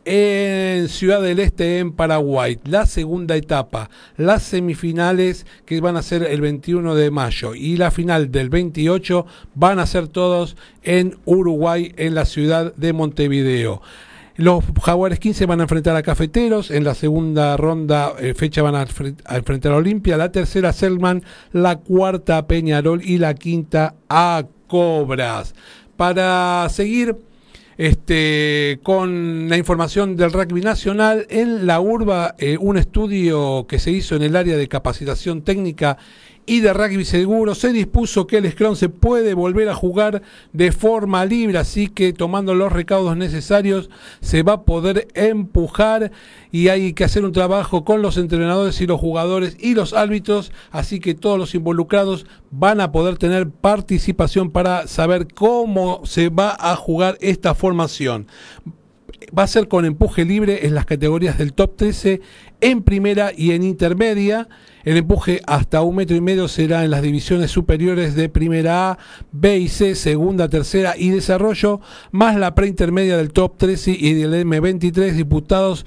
en 0.06 0.88
Ciudad 0.88 1.22
del 1.22 1.40
Este, 1.40 1.80
en 1.80 1.92
Paraguay. 1.92 2.60
La 2.64 2.86
segunda 2.86 3.36
etapa, 3.36 3.90
las 4.18 4.44
semifinales 4.44 5.46
que 5.66 5.82
van 5.82 5.98
a 5.98 6.04
ser 6.04 6.24
el 6.24 6.42
21 6.42 6.96
de 6.96 7.12
mayo 7.12 7.56
y 7.56 7.78
la 7.78 7.92
final 7.92 8.32
del 8.32 8.50
28 8.50 9.26
van 9.56 9.80
a 9.80 9.88
ser 9.88 10.08
todos 10.08 10.56
en 10.84 11.18
Uruguay, 11.26 11.94
en 11.98 12.16
la 12.16 12.26
ciudad 12.26 12.74
de 12.76 12.94
Montevideo. 12.94 13.82
Los 14.38 14.66
Jaguares 14.84 15.20
15 15.20 15.46
van 15.46 15.62
a 15.62 15.64
enfrentar 15.64 15.96
a 15.96 16.04
Cafeteros, 16.04 16.70
en 16.70 16.84
la 16.84 16.94
segunda 16.94 17.56
ronda 17.56 18.14
eh, 18.20 18.34
fecha 18.34 18.62
van 18.62 18.76
a, 18.76 18.86
a 19.26 19.38
enfrentar 19.38 19.72
a 19.72 19.78
Olimpia, 19.78 20.18
la 20.18 20.32
tercera 20.32 20.70
a 20.70 20.74
Selman, 20.74 21.24
la 21.54 21.78
cuarta 21.78 22.38
a 22.38 22.46
Peñarol 22.46 23.02
y 23.04 23.18
la 23.18 23.34
quinta 23.34 23.96
a 24.10 24.46
Cobras. 24.68 25.56
Para 25.96 26.68
seguir 26.70 27.16
Este, 27.78 28.80
con 28.84 29.50
la 29.50 29.58
información 29.58 30.16
del 30.16 30.32
rugby 30.32 30.62
nacional, 30.62 31.28
en 31.30 31.68
la 31.68 31.82
urba, 31.82 32.36
eh, 32.38 32.58
un 32.58 32.78
estudio 32.78 33.66
que 33.68 33.80
se 33.80 33.92
hizo 33.92 34.16
en 34.16 34.22
el 34.22 34.38
área 34.38 34.56
de 34.56 34.70
capacitación 34.70 35.42
técnica 35.42 35.98
y 36.46 36.60
de 36.60 36.74
rugby 36.74 37.06
seguro. 37.06 37.56
Se 37.56 37.72
dispuso 37.72 38.28
que 38.28 38.38
el 38.38 38.52
Scrum 38.52 38.76
se 38.76 38.90
puede 38.90 39.34
volver 39.34 39.70
a 39.70 39.76
jugar 39.76 40.22
de 40.54 40.72
forma 40.72 41.26
libre, 41.26 41.58
así 41.58 41.88
que 41.88 42.14
tomando 42.14 42.54
los 42.54 42.72
recaudos 42.72 43.18
necesarios 43.18 43.90
se 44.22 44.44
va 44.44 44.54
a 44.54 44.62
poder 44.64 45.08
empujar 45.14 46.12
y 46.52 46.70
hay 46.70 46.94
que 46.94 47.04
hacer 47.04 47.26
un 47.26 47.32
trabajo 47.32 47.84
con 47.84 48.02
los 48.02 48.18
entrenadores 48.18 48.80
y 48.82 48.88
los 48.88 49.00
jugadores 49.00 49.58
y 49.60 49.74
los 49.74 49.94
árbitros, 49.94 50.52
así 50.72 51.00
que 51.00 51.14
todos 51.14 51.38
los 51.38 51.56
involucrados 51.56 52.26
van 52.52 52.82
a 52.82 52.92
poder 52.92 53.18
tener 53.18 53.50
participación 53.50 54.52
para 54.52 54.88
saber 54.88 55.28
cómo 55.34 56.02
se 56.06 56.30
va 56.30 56.56
a 56.58 56.76
jugar 56.76 57.18
esta 57.22 57.56
formación. 57.56 58.28
Va 59.38 59.44
a 59.44 59.48
ser 59.48 59.68
con 59.68 59.86
empuje 59.86 60.24
libre 60.24 60.66
en 60.66 60.76
las 60.76 60.86
categorías 60.86 61.38
del 61.38 61.54
top 61.54 61.76
13 61.76 62.22
en 62.62 62.84
primera 62.84 63.32
y 63.36 63.52
en 63.52 63.64
intermedia 63.64 64.48
el 64.86 64.98
empuje 64.98 65.42
hasta 65.48 65.82
un 65.82 65.96
metro 65.96 66.16
y 66.16 66.22
medio 66.22 66.48
será 66.48 66.86
en 66.86 66.92
las 66.92 67.02
divisiones 67.02 67.52
superiores 67.52 68.16
de 68.16 68.30
primera 68.30 68.92
A, 68.92 68.98
B 69.32 69.58
y 69.58 69.68
C, 69.68 69.96
segunda, 69.96 70.48
tercera 70.48 70.94
y 70.98 71.10
desarrollo, 71.10 71.82
más 72.12 72.36
la 72.38 72.56
preintermedia 72.56 73.18
del 73.18 73.34
top 73.34 73.58
13 73.58 73.92
y 73.92 74.14
del 74.14 74.34
M23 74.46 75.12
diputados 75.12 75.86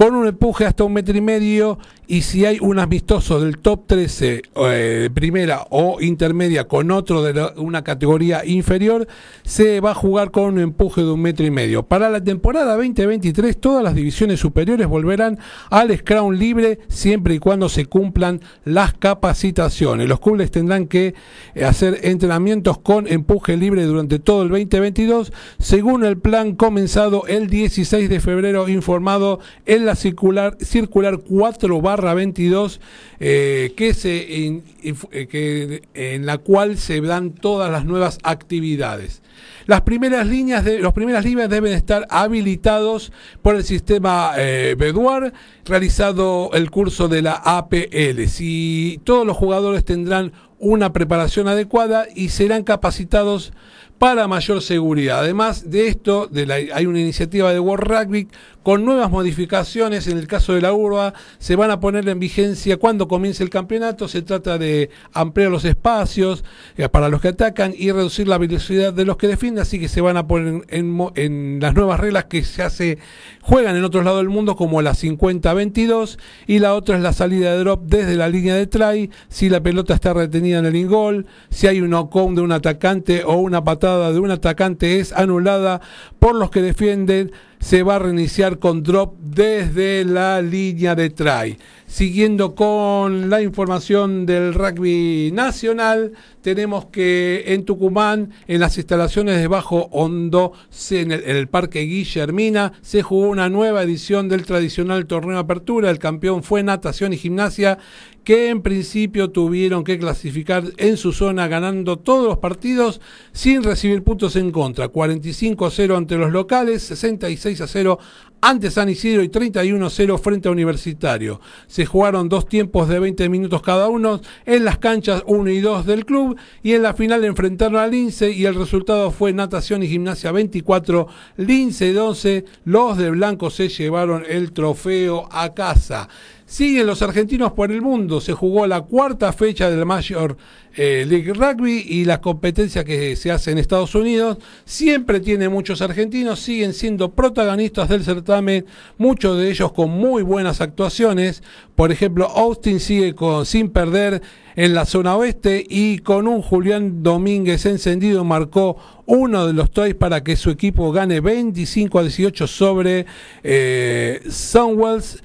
con 0.00 0.14
un 0.14 0.26
empuje 0.26 0.64
hasta 0.64 0.82
un 0.82 0.94
metro 0.94 1.14
y 1.14 1.20
medio 1.20 1.78
y 2.06 2.22
si 2.22 2.46
hay 2.46 2.58
un 2.58 2.78
amistoso 2.78 3.38
del 3.38 3.58
top 3.58 3.86
13 3.86 4.42
eh, 4.56 5.10
primera 5.12 5.66
o 5.68 6.00
intermedia 6.00 6.66
con 6.66 6.90
otro 6.90 7.22
de 7.22 7.52
una 7.56 7.84
categoría 7.84 8.44
inferior, 8.44 9.06
se 9.44 9.80
va 9.80 9.90
a 9.90 9.94
jugar 9.94 10.30
con 10.30 10.54
un 10.54 10.58
empuje 10.58 11.02
de 11.02 11.10
un 11.10 11.20
metro 11.20 11.44
y 11.44 11.50
medio. 11.50 11.82
Para 11.82 12.08
la 12.08 12.24
temporada 12.24 12.74
2023 12.76 13.60
todas 13.60 13.84
las 13.84 13.94
divisiones 13.94 14.40
superiores 14.40 14.88
volverán 14.88 15.38
al 15.68 15.94
scrum 15.94 16.32
libre 16.32 16.78
siempre 16.88 17.34
y 17.34 17.38
cuando 17.38 17.68
se 17.68 17.84
cumplan 17.84 18.40
las 18.64 18.94
capacitaciones. 18.94 20.08
Los 20.08 20.18
clubes 20.18 20.50
tendrán 20.50 20.86
que 20.86 21.14
eh, 21.54 21.64
hacer 21.66 22.00
entrenamientos 22.04 22.78
con 22.78 23.06
empuje 23.06 23.56
libre 23.58 23.84
durante 23.84 24.18
todo 24.18 24.44
el 24.44 24.48
2022 24.48 25.32
según 25.58 26.04
el 26.04 26.16
plan 26.16 26.56
comenzado 26.56 27.26
el 27.26 27.48
16 27.48 28.08
de 28.08 28.18
febrero 28.18 28.66
informado 28.66 29.40
en 29.66 29.84
la 29.84 29.89
circular, 29.94 30.56
circular 30.60 31.18
4 31.18 31.80
barra 31.80 32.14
22, 32.14 32.80
eh, 33.18 33.72
que 33.76 33.94
se, 33.94 34.16
eh, 34.28 35.26
que, 35.28 35.82
en 35.94 36.26
la 36.26 36.38
cual 36.38 36.78
se 36.78 37.00
dan 37.00 37.32
todas 37.32 37.70
las 37.70 37.84
nuevas 37.84 38.18
actividades. 38.22 39.22
Las 39.66 39.82
primeras 39.82 40.26
líneas 40.26 40.64
de 40.64 40.80
los 40.80 40.92
primeras 40.92 41.24
líneas 41.24 41.48
deben 41.48 41.72
estar 41.72 42.06
habilitados 42.10 43.12
por 43.42 43.56
el 43.56 43.64
sistema 43.64 44.32
eh, 44.36 44.74
Bedouard, 44.78 45.32
realizado 45.64 46.50
el 46.54 46.70
curso 46.70 47.08
de 47.08 47.22
la 47.22 47.34
APL. 47.34 48.26
Si 48.28 49.00
todos 49.04 49.26
los 49.26 49.36
jugadores 49.36 49.84
tendrán 49.84 50.32
una 50.58 50.92
preparación 50.92 51.48
adecuada 51.48 52.06
y 52.14 52.28
serán 52.28 52.64
capacitados 52.64 53.52
para 54.00 54.26
mayor 54.28 54.62
seguridad. 54.62 55.20
Además 55.20 55.70
de 55.70 55.88
esto, 55.88 56.26
de 56.26 56.46
la, 56.46 56.54
hay 56.54 56.86
una 56.86 57.00
iniciativa 57.00 57.52
de 57.52 57.60
World 57.60 57.86
Rugby 57.86 58.28
con 58.62 58.84
nuevas 58.84 59.10
modificaciones. 59.10 60.06
En 60.06 60.18
el 60.18 60.26
caso 60.26 60.54
de 60.54 60.60
la 60.60 60.72
urba, 60.72 61.14
se 61.38 61.56
van 61.56 61.70
a 61.70 61.80
poner 61.80 62.08
en 62.08 62.18
vigencia 62.18 62.76
cuando 62.76 63.08
comience 63.08 63.42
el 63.42 63.50
campeonato. 63.50 64.08
Se 64.08 64.22
trata 64.22 64.58
de 64.58 64.90
ampliar 65.12 65.50
los 65.50 65.64
espacios 65.64 66.44
eh, 66.76 66.88
para 66.88 67.08
los 67.08 67.20
que 67.20 67.28
atacan 67.28 67.74
y 67.76 67.90
reducir 67.92 68.28
la 68.28 68.38
velocidad 68.38 68.92
de 68.92 69.04
los 69.04 69.16
que 69.16 69.28
defienden. 69.28 69.62
Así 69.62 69.78
que 69.78 69.88
se 69.88 70.00
van 70.00 70.16
a 70.16 70.26
poner 70.26 70.64
en, 70.68 71.58
las 71.60 71.74
nuevas 71.74 72.00
reglas 72.00 72.26
que 72.26 72.42
se 72.44 72.62
hace, 72.62 72.98
juegan 73.42 73.76
en 73.76 73.84
otros 73.84 74.04
lados 74.04 74.20
del 74.20 74.28
mundo, 74.28 74.56
como 74.56 74.82
la 74.82 74.92
50-22. 74.92 76.18
Y 76.46 76.58
la 76.58 76.74
otra 76.74 76.96
es 76.96 77.02
la 77.02 77.12
salida 77.12 77.52
de 77.52 77.58
drop 77.60 77.84
desde 77.86 78.16
la 78.16 78.28
línea 78.28 78.54
de 78.54 78.66
try. 78.66 79.10
Si 79.28 79.48
la 79.48 79.62
pelota 79.62 79.94
está 79.94 80.12
retenida 80.12 80.58
en 80.58 80.66
el 80.66 80.76
ingol, 80.76 81.26
si 81.48 81.66
hay 81.66 81.80
un 81.80 81.90
knock 81.90 82.10
de 82.10 82.40
un 82.40 82.52
atacante 82.52 83.22
o 83.24 83.36
una 83.36 83.64
patada 83.64 84.12
de 84.12 84.18
un 84.18 84.30
atacante 84.30 85.00
es 85.00 85.12
anulada 85.12 85.80
por 86.18 86.34
los 86.34 86.50
que 86.50 86.60
defienden, 86.60 87.32
se 87.60 87.82
va 87.82 87.96
a 87.96 87.98
reiniciar 88.00 88.58
con 88.58 88.82
drop 88.82 89.14
desde 89.20 90.04
la 90.04 90.42
línea 90.42 90.94
de 90.94 91.10
try. 91.10 91.58
Siguiendo 91.90 92.54
con 92.54 93.30
la 93.30 93.42
información 93.42 94.24
del 94.24 94.54
rugby 94.54 95.32
nacional, 95.34 96.12
tenemos 96.40 96.86
que 96.86 97.42
en 97.48 97.64
Tucumán, 97.64 98.30
en 98.46 98.60
las 98.60 98.78
instalaciones 98.78 99.38
de 99.38 99.48
Bajo 99.48 99.88
Hondo, 99.90 100.52
en 100.90 101.10
el, 101.10 101.48
Parque 101.48 101.80
Guillermina, 101.80 102.74
se 102.80 103.02
jugó 103.02 103.28
una 103.28 103.48
nueva 103.48 103.82
edición 103.82 104.28
del 104.28 104.46
tradicional 104.46 105.06
torneo 105.06 105.40
apertura. 105.40 105.90
El 105.90 105.98
campeón 105.98 106.44
fue 106.44 106.62
natación 106.62 107.12
y 107.12 107.16
gimnasia, 107.16 107.78
que 108.22 108.50
en 108.50 108.62
principio 108.62 109.30
tuvieron 109.30 109.82
que 109.82 109.98
clasificar 109.98 110.62
en 110.76 110.96
su 110.96 111.12
zona 111.12 111.48
ganando 111.48 111.98
todos 111.98 112.28
los 112.28 112.38
partidos 112.38 113.00
sin 113.32 113.64
recibir 113.64 114.04
puntos 114.04 114.36
en 114.36 114.52
contra. 114.52 114.88
45 114.88 115.66
a 115.66 115.70
0 115.72 115.96
ante 115.96 116.16
los 116.16 116.30
locales, 116.30 116.84
66 116.84 117.60
a 117.62 117.66
0 117.66 117.98
ante 118.40 118.70
San 118.70 118.88
Isidro 118.88 119.22
y 119.22 119.28
31-0 119.28 120.18
frente 120.18 120.48
a 120.48 120.52
Universitario. 120.52 121.40
Se 121.66 121.86
jugaron 121.86 122.28
dos 122.28 122.46
tiempos 122.48 122.88
de 122.88 122.98
20 122.98 123.28
minutos 123.28 123.62
cada 123.62 123.88
uno 123.88 124.20
en 124.46 124.64
las 124.64 124.78
canchas 124.78 125.22
1 125.26 125.50
y 125.50 125.60
2 125.60 125.86
del 125.86 126.06
club 126.06 126.36
y 126.62 126.72
en 126.72 126.82
la 126.82 126.94
final 126.94 127.24
enfrentaron 127.24 127.76
a 127.76 127.86
Lince 127.86 128.30
y 128.30 128.46
el 128.46 128.54
resultado 128.54 129.10
fue 129.10 129.32
Natación 129.32 129.82
y 129.82 129.88
Gimnasia 129.88 130.32
24, 130.32 131.06
Lince 131.36 131.92
12. 131.92 132.44
Los 132.64 132.96
de 132.96 133.10
Blanco 133.10 133.50
se 133.50 133.68
llevaron 133.68 134.24
el 134.28 134.52
trofeo 134.52 135.28
a 135.30 135.54
casa. 135.54 136.08
Siguen 136.50 136.88
los 136.88 137.00
argentinos 137.00 137.52
por 137.52 137.70
el 137.70 137.80
mundo. 137.80 138.20
Se 138.20 138.32
jugó 138.32 138.66
la 138.66 138.80
cuarta 138.80 139.32
fecha 139.32 139.70
del 139.70 139.86
Major 139.86 140.36
eh, 140.74 141.06
League 141.08 141.32
Rugby 141.32 141.84
y 141.88 142.04
la 142.04 142.20
competencia 142.20 142.82
que 142.82 143.14
se 143.14 143.30
hace 143.30 143.52
en 143.52 143.58
Estados 143.58 143.94
Unidos. 143.94 144.38
Siempre 144.64 145.20
tiene 145.20 145.48
muchos 145.48 145.80
argentinos, 145.80 146.40
siguen 146.40 146.74
siendo 146.74 147.12
protagonistas 147.12 147.88
del 147.88 148.02
certamen, 148.02 148.66
muchos 148.98 149.38
de 149.38 149.48
ellos 149.48 149.70
con 149.70 149.90
muy 149.90 150.24
buenas 150.24 150.60
actuaciones. 150.60 151.44
Por 151.76 151.92
ejemplo, 151.92 152.26
Austin 152.26 152.80
sigue 152.80 153.14
sin 153.44 153.70
perder 153.70 154.20
en 154.56 154.74
la 154.74 154.86
zona 154.86 155.14
oeste 155.14 155.64
y 155.68 156.00
con 156.00 156.26
un 156.26 156.42
Julián 156.42 157.04
Domínguez 157.04 157.64
encendido 157.64 158.24
marcó 158.24 158.76
uno 159.06 159.46
de 159.46 159.52
los 159.52 159.70
toys 159.70 159.94
para 159.94 160.24
que 160.24 160.34
su 160.34 160.50
equipo 160.50 160.90
gane 160.90 161.20
25 161.20 161.96
a 161.96 162.02
18 162.02 162.48
sobre 162.48 163.06
eh, 163.44 164.20
Sunwells 164.28 165.22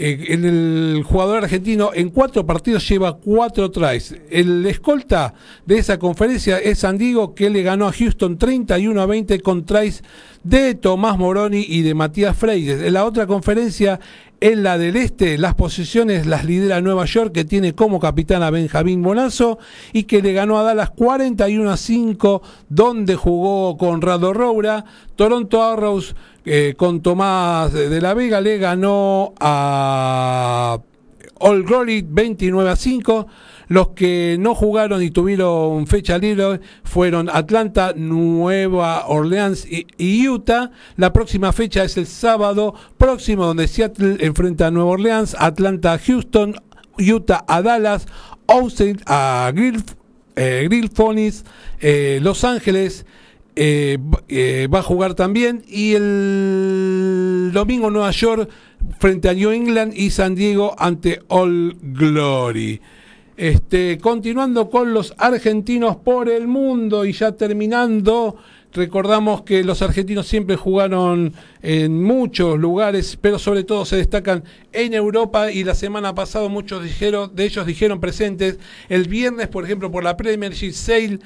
eh, 0.00 0.26
el 0.28 1.02
jugador 1.04 1.42
argentino 1.42 1.90
en 1.92 2.10
cuatro 2.10 2.46
partidos 2.46 2.88
lleva 2.88 3.16
cuatro 3.16 3.68
tries. 3.72 4.14
El 4.30 4.64
escolta 4.66 5.34
de 5.66 5.78
esa 5.78 5.98
conferencia 5.98 6.58
es 6.58 6.78
Sandiego 6.78 7.34
que 7.34 7.50
le 7.50 7.62
ganó 7.62 7.88
a 7.88 7.92
Houston 7.92 8.38
31 8.38 9.00
a 9.00 9.06
20 9.06 9.40
con 9.40 9.66
tries 9.66 10.04
de 10.44 10.76
Tomás 10.76 11.18
Moroni 11.18 11.66
y 11.68 11.82
de 11.82 11.94
Matías 11.94 12.36
Freire. 12.36 12.86
En 12.86 12.92
la 12.92 13.04
otra 13.04 13.26
conferencia, 13.26 13.98
en 14.40 14.62
la 14.62 14.78
del 14.78 14.96
este, 14.96 15.36
las 15.38 15.54
posiciones 15.54 16.26
las 16.26 16.44
lidera 16.44 16.80
Nueva 16.80 17.04
York, 17.04 17.32
que 17.32 17.44
tiene 17.44 17.74
como 17.74 17.98
capitán 17.98 18.42
a 18.42 18.50
Benjamín 18.50 19.02
Bonazo 19.02 19.58
y 19.92 20.04
que 20.04 20.22
le 20.22 20.32
ganó 20.32 20.58
a 20.58 20.62
Dallas 20.62 20.90
41 20.90 21.70
a 21.70 21.76
5, 21.76 22.42
donde 22.68 23.16
jugó 23.16 23.76
Conrado 23.76 24.32
Roura. 24.32 24.84
Toronto 25.16 25.62
Arrows 25.62 26.14
eh, 26.44 26.74
con 26.76 27.00
Tomás 27.00 27.72
de 27.72 28.00
la 28.00 28.14
Vega 28.14 28.40
le 28.40 28.58
ganó 28.58 29.34
a 29.40 30.78
All 31.40 31.64
Glory 31.64 32.04
29 32.08 32.70
a 32.70 32.76
5. 32.76 33.26
Los 33.68 33.88
que 33.90 34.36
no 34.40 34.54
jugaron 34.54 35.02
y 35.02 35.10
tuvieron 35.10 35.86
fecha 35.86 36.16
libre 36.18 36.60
fueron 36.84 37.28
Atlanta, 37.30 37.92
Nueva 37.94 39.06
Orleans 39.06 39.66
y, 39.70 40.26
Utah. 40.26 40.70
La 40.96 41.12
próxima 41.12 41.52
fecha 41.52 41.84
es 41.84 41.96
el 41.98 42.06
sábado 42.06 42.74
próximo, 42.96 43.44
donde 43.44 43.68
Seattle 43.68 44.16
enfrenta 44.20 44.68
a 44.68 44.70
Nueva 44.70 44.90
Orleans, 44.90 45.36
Atlanta 45.38 45.92
a 45.92 45.98
Houston, 45.98 46.56
Utah 46.98 47.44
a 47.46 47.60
Dallas, 47.60 48.06
Austin 48.46 49.00
a 49.06 49.52
Grill, 49.54 49.84
eh, 50.36 50.68
eh 51.80 52.20
Los 52.22 52.44
Ángeles. 52.44 53.04
Eh, 53.60 53.98
eh, 54.28 54.68
va 54.72 54.78
a 54.78 54.82
jugar 54.82 55.14
también 55.14 55.64
y 55.66 55.94
el 55.94 57.50
domingo 57.52 57.90
Nueva 57.90 58.12
York 58.12 58.48
frente 59.00 59.28
a 59.28 59.34
New 59.34 59.50
England 59.50 59.94
y 59.96 60.10
San 60.10 60.36
Diego 60.36 60.76
ante 60.78 61.22
All 61.26 61.76
Glory. 61.82 62.80
Este, 63.38 63.98
continuando 63.98 64.68
con 64.68 64.92
los 64.92 65.14
argentinos 65.16 65.94
por 65.94 66.28
el 66.28 66.48
mundo 66.48 67.04
y 67.04 67.12
ya 67.12 67.30
terminando, 67.30 68.34
recordamos 68.72 69.42
que 69.42 69.64
los 69.64 69.82
argentinos 69.82 70.26
siempre 70.26 70.56
jugaron 70.56 71.34
en 71.62 72.02
muchos 72.02 72.58
lugares, 72.58 73.18
pero 73.20 73.38
sobre 73.38 73.64
todo 73.64 73.84
se 73.84 73.96
destacan 73.96 74.44
en 74.72 74.94
Europa 74.94 75.50
y 75.50 75.64
la 75.64 75.74
semana 75.74 76.14
pasada 76.14 76.48
muchos 76.48 76.84
dijeron, 76.84 77.34
de 77.34 77.44
ellos 77.44 77.66
dijeron 77.66 78.00
presentes 78.00 78.58
el 78.88 79.08
viernes, 79.08 79.48
por 79.48 79.64
ejemplo, 79.64 79.90
por 79.90 80.04
la 80.04 80.16
Premier 80.16 80.52
League 80.52 80.72
Sale 80.72 81.18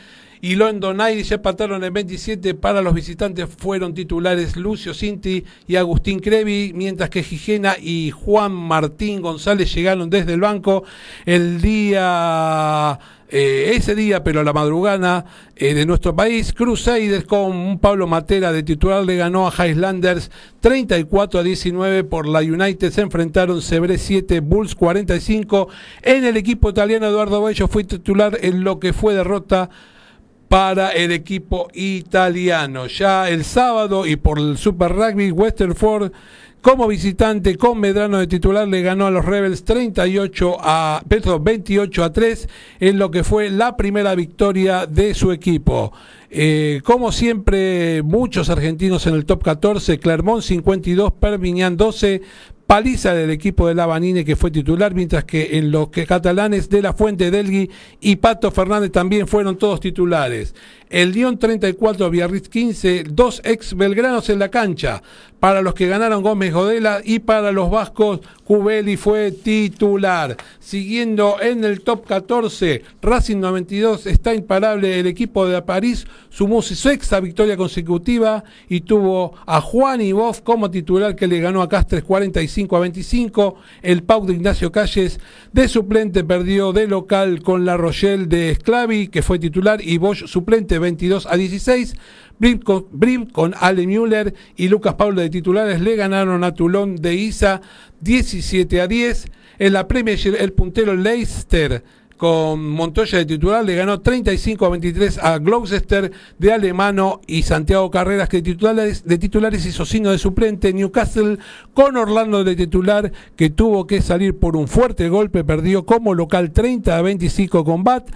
y 0.44 0.56
London 0.56 1.00
Irish 1.08 1.32
empataron 1.32 1.84
en 1.84 1.92
27. 1.92 2.54
Para 2.54 2.82
los 2.82 2.92
visitantes 2.92 3.46
fueron 3.48 3.94
titulares 3.94 4.56
Lucio 4.56 4.92
Cinti 4.92 5.44
y 5.68 5.76
Agustín 5.76 6.18
Crevi, 6.18 6.72
mientras 6.74 7.10
que 7.10 7.22
Gigena 7.22 7.76
y 7.80 8.10
Juan 8.10 8.50
Martín 8.50 9.22
González 9.22 9.72
llegaron 9.72 10.10
desde 10.10 10.34
el 10.34 10.40
banco 10.40 10.82
el 11.26 11.62
día 11.62 12.98
eh, 13.34 13.72
ese 13.76 13.94
día, 13.94 14.22
pero 14.22 14.40
a 14.40 14.44
la 14.44 14.52
madrugada 14.52 15.24
eh, 15.56 15.72
de 15.72 15.86
nuestro 15.86 16.14
país, 16.14 16.52
Crusaders 16.52 17.24
con 17.24 17.78
Pablo 17.78 18.06
Matera 18.06 18.52
de 18.52 18.62
titular 18.62 19.02
le 19.04 19.16
ganó 19.16 19.48
a 19.48 19.52
Highlanders 19.52 20.30
34 20.60 21.40
a 21.40 21.42
19 21.42 22.04
por 22.04 22.28
la 22.28 22.40
United. 22.40 22.92
Se 22.92 23.00
enfrentaron 23.00 23.62
Sebre 23.62 23.96
7, 23.96 24.40
Bulls 24.40 24.74
45. 24.74 25.68
En 26.02 26.26
el 26.26 26.36
equipo 26.36 26.68
italiano, 26.68 27.06
Eduardo 27.06 27.42
Bello 27.42 27.68
fue 27.68 27.84
titular 27.84 28.38
en 28.42 28.64
lo 28.64 28.78
que 28.78 28.92
fue 28.92 29.14
derrota 29.14 29.70
para 30.48 30.90
el 30.90 31.10
equipo 31.10 31.68
italiano. 31.72 32.86
Ya 32.86 33.30
el 33.30 33.44
sábado 33.44 34.04
y 34.04 34.16
por 34.16 34.38
el 34.38 34.58
Super 34.58 34.92
Rugby, 34.92 35.30
Westerford 35.30 36.12
como 36.62 36.86
visitante 36.86 37.56
con 37.56 37.80
Medrano 37.80 38.18
de 38.18 38.28
titular 38.28 38.68
le 38.68 38.82
ganó 38.82 39.06
a 39.06 39.10
los 39.10 39.24
Rebels 39.24 39.64
38 39.64 40.56
a, 40.60 41.02
28 41.04 42.04
a 42.04 42.12
3 42.12 42.48
en 42.78 42.98
lo 42.98 43.10
que 43.10 43.24
fue 43.24 43.50
la 43.50 43.76
primera 43.76 44.14
victoria 44.14 44.86
de 44.86 45.12
su 45.14 45.32
equipo. 45.32 45.92
Eh, 46.30 46.80
como 46.84 47.12
siempre, 47.12 48.02
muchos 48.02 48.48
argentinos 48.48 49.06
en 49.06 49.14
el 49.14 49.26
top 49.26 49.42
14, 49.42 49.98
Clermont 49.98 50.42
52, 50.42 51.12
Perpignan 51.12 51.76
12, 51.76 52.22
paliza 52.66 53.14
del 53.14 53.30
equipo 53.30 53.68
de 53.68 53.74
Lavanine 53.74 54.24
que 54.24 54.36
fue 54.36 54.50
titular, 54.50 54.94
mientras 54.94 55.24
que 55.24 55.58
en 55.58 55.70
los 55.70 55.88
catalanes 55.88 56.68
de 56.68 56.82
la 56.82 56.92
Fuente 56.92 57.30
Delgui 57.30 57.70
y 58.00 58.16
Pato 58.16 58.50
Fernández 58.50 58.92
también 58.92 59.28
fueron 59.28 59.58
todos 59.58 59.80
titulares. 59.80 60.54
El 60.88 61.12
Lyon 61.12 61.38
34, 61.38 62.10
Biarritz 62.10 62.48
15, 62.48 63.04
dos 63.10 63.40
ex 63.44 63.74
belgranos 63.74 64.28
en 64.28 64.38
la 64.38 64.50
cancha. 64.50 65.02
Para 65.40 65.62
los 65.62 65.74
que 65.74 65.88
ganaron 65.88 66.22
Gómez 66.22 66.52
Godela 66.52 67.00
y 67.02 67.18
para 67.18 67.50
los 67.50 67.70
vascos, 67.70 68.20
Cubeli 68.52 68.98
fue 68.98 69.32
titular. 69.32 70.36
Siguiendo 70.60 71.36
en 71.40 71.64
el 71.64 71.80
top 71.80 72.04
14, 72.06 72.82
Racing 73.00 73.38
92 73.38 74.06
está 74.06 74.34
imparable. 74.34 75.00
El 75.00 75.06
equipo 75.06 75.46
de 75.46 75.62
París 75.62 76.06
sumó 76.28 76.60
su 76.60 76.74
sexta 76.74 77.18
victoria 77.20 77.56
consecutiva 77.56 78.44
y 78.68 78.82
tuvo 78.82 79.32
a 79.46 79.62
Juan 79.62 80.02
Iboff 80.02 80.42
como 80.42 80.70
titular 80.70 81.16
que 81.16 81.28
le 81.28 81.40
ganó 81.40 81.62
a 81.62 81.68
Castres 81.70 82.04
45 82.04 82.76
a 82.76 82.80
25. 82.80 83.54
El 83.80 84.02
Pau 84.02 84.26
de 84.26 84.34
Ignacio 84.34 84.70
Calles 84.70 85.18
de 85.54 85.66
suplente 85.66 86.22
perdió 86.22 86.74
de 86.74 86.88
local 86.88 87.40
con 87.40 87.64
la 87.64 87.78
Rochelle 87.78 88.26
de 88.26 88.50
Esclavi, 88.50 89.08
que 89.08 89.22
fue 89.22 89.38
titular, 89.38 89.80
y 89.82 89.96
Bosch 89.96 90.26
suplente 90.26 90.78
22 90.78 91.24
a 91.24 91.36
16. 91.38 91.94
Brim 92.42 93.26
con, 93.26 93.54
Ale 93.60 93.86
Müller 93.86 94.34
y 94.56 94.66
Lucas 94.66 94.94
Pablo 94.94 95.20
de 95.20 95.30
titulares 95.30 95.80
le 95.80 95.94
ganaron 95.94 96.42
a 96.42 96.52
Toulon 96.52 96.96
de 96.96 97.14
Isa 97.14 97.60
17 98.00 98.80
a 98.80 98.88
10. 98.88 99.26
En 99.60 99.72
la 99.72 99.86
Premier 99.86 100.18
el 100.40 100.52
puntero 100.52 100.96
Leicester 100.96 101.84
con 102.16 102.68
Montoya 102.70 103.18
de 103.18 103.26
titular 103.26 103.64
le 103.64 103.74
ganó 103.74 104.00
35 104.00 104.66
a 104.66 104.68
23 104.70 105.18
a 105.18 105.38
Gloucester 105.38 106.12
de 106.38 106.52
Alemano 106.52 107.20
y 107.26 107.42
Santiago 107.42 107.90
Carreras 107.90 108.28
que 108.28 108.38
de 108.38 108.42
titulares, 108.42 109.04
de 109.04 109.18
titulares 109.18 109.66
hizo 109.66 109.84
signo 109.84 110.10
de 110.10 110.18
suplente. 110.18 110.72
Newcastle 110.72 111.38
con 111.74 111.96
Orlando 111.96 112.44
de 112.44 112.56
titular 112.56 113.12
que 113.36 113.50
tuvo 113.50 113.86
que 113.86 114.02
salir 114.02 114.38
por 114.38 114.56
un 114.56 114.68
fuerte 114.68 115.08
golpe, 115.08 115.44
perdió 115.44 115.84
como 115.84 116.14
local 116.14 116.52
30 116.52 116.96
a 116.96 117.02
25 117.02 117.64
con 117.64 117.84
Bat. 117.84 118.10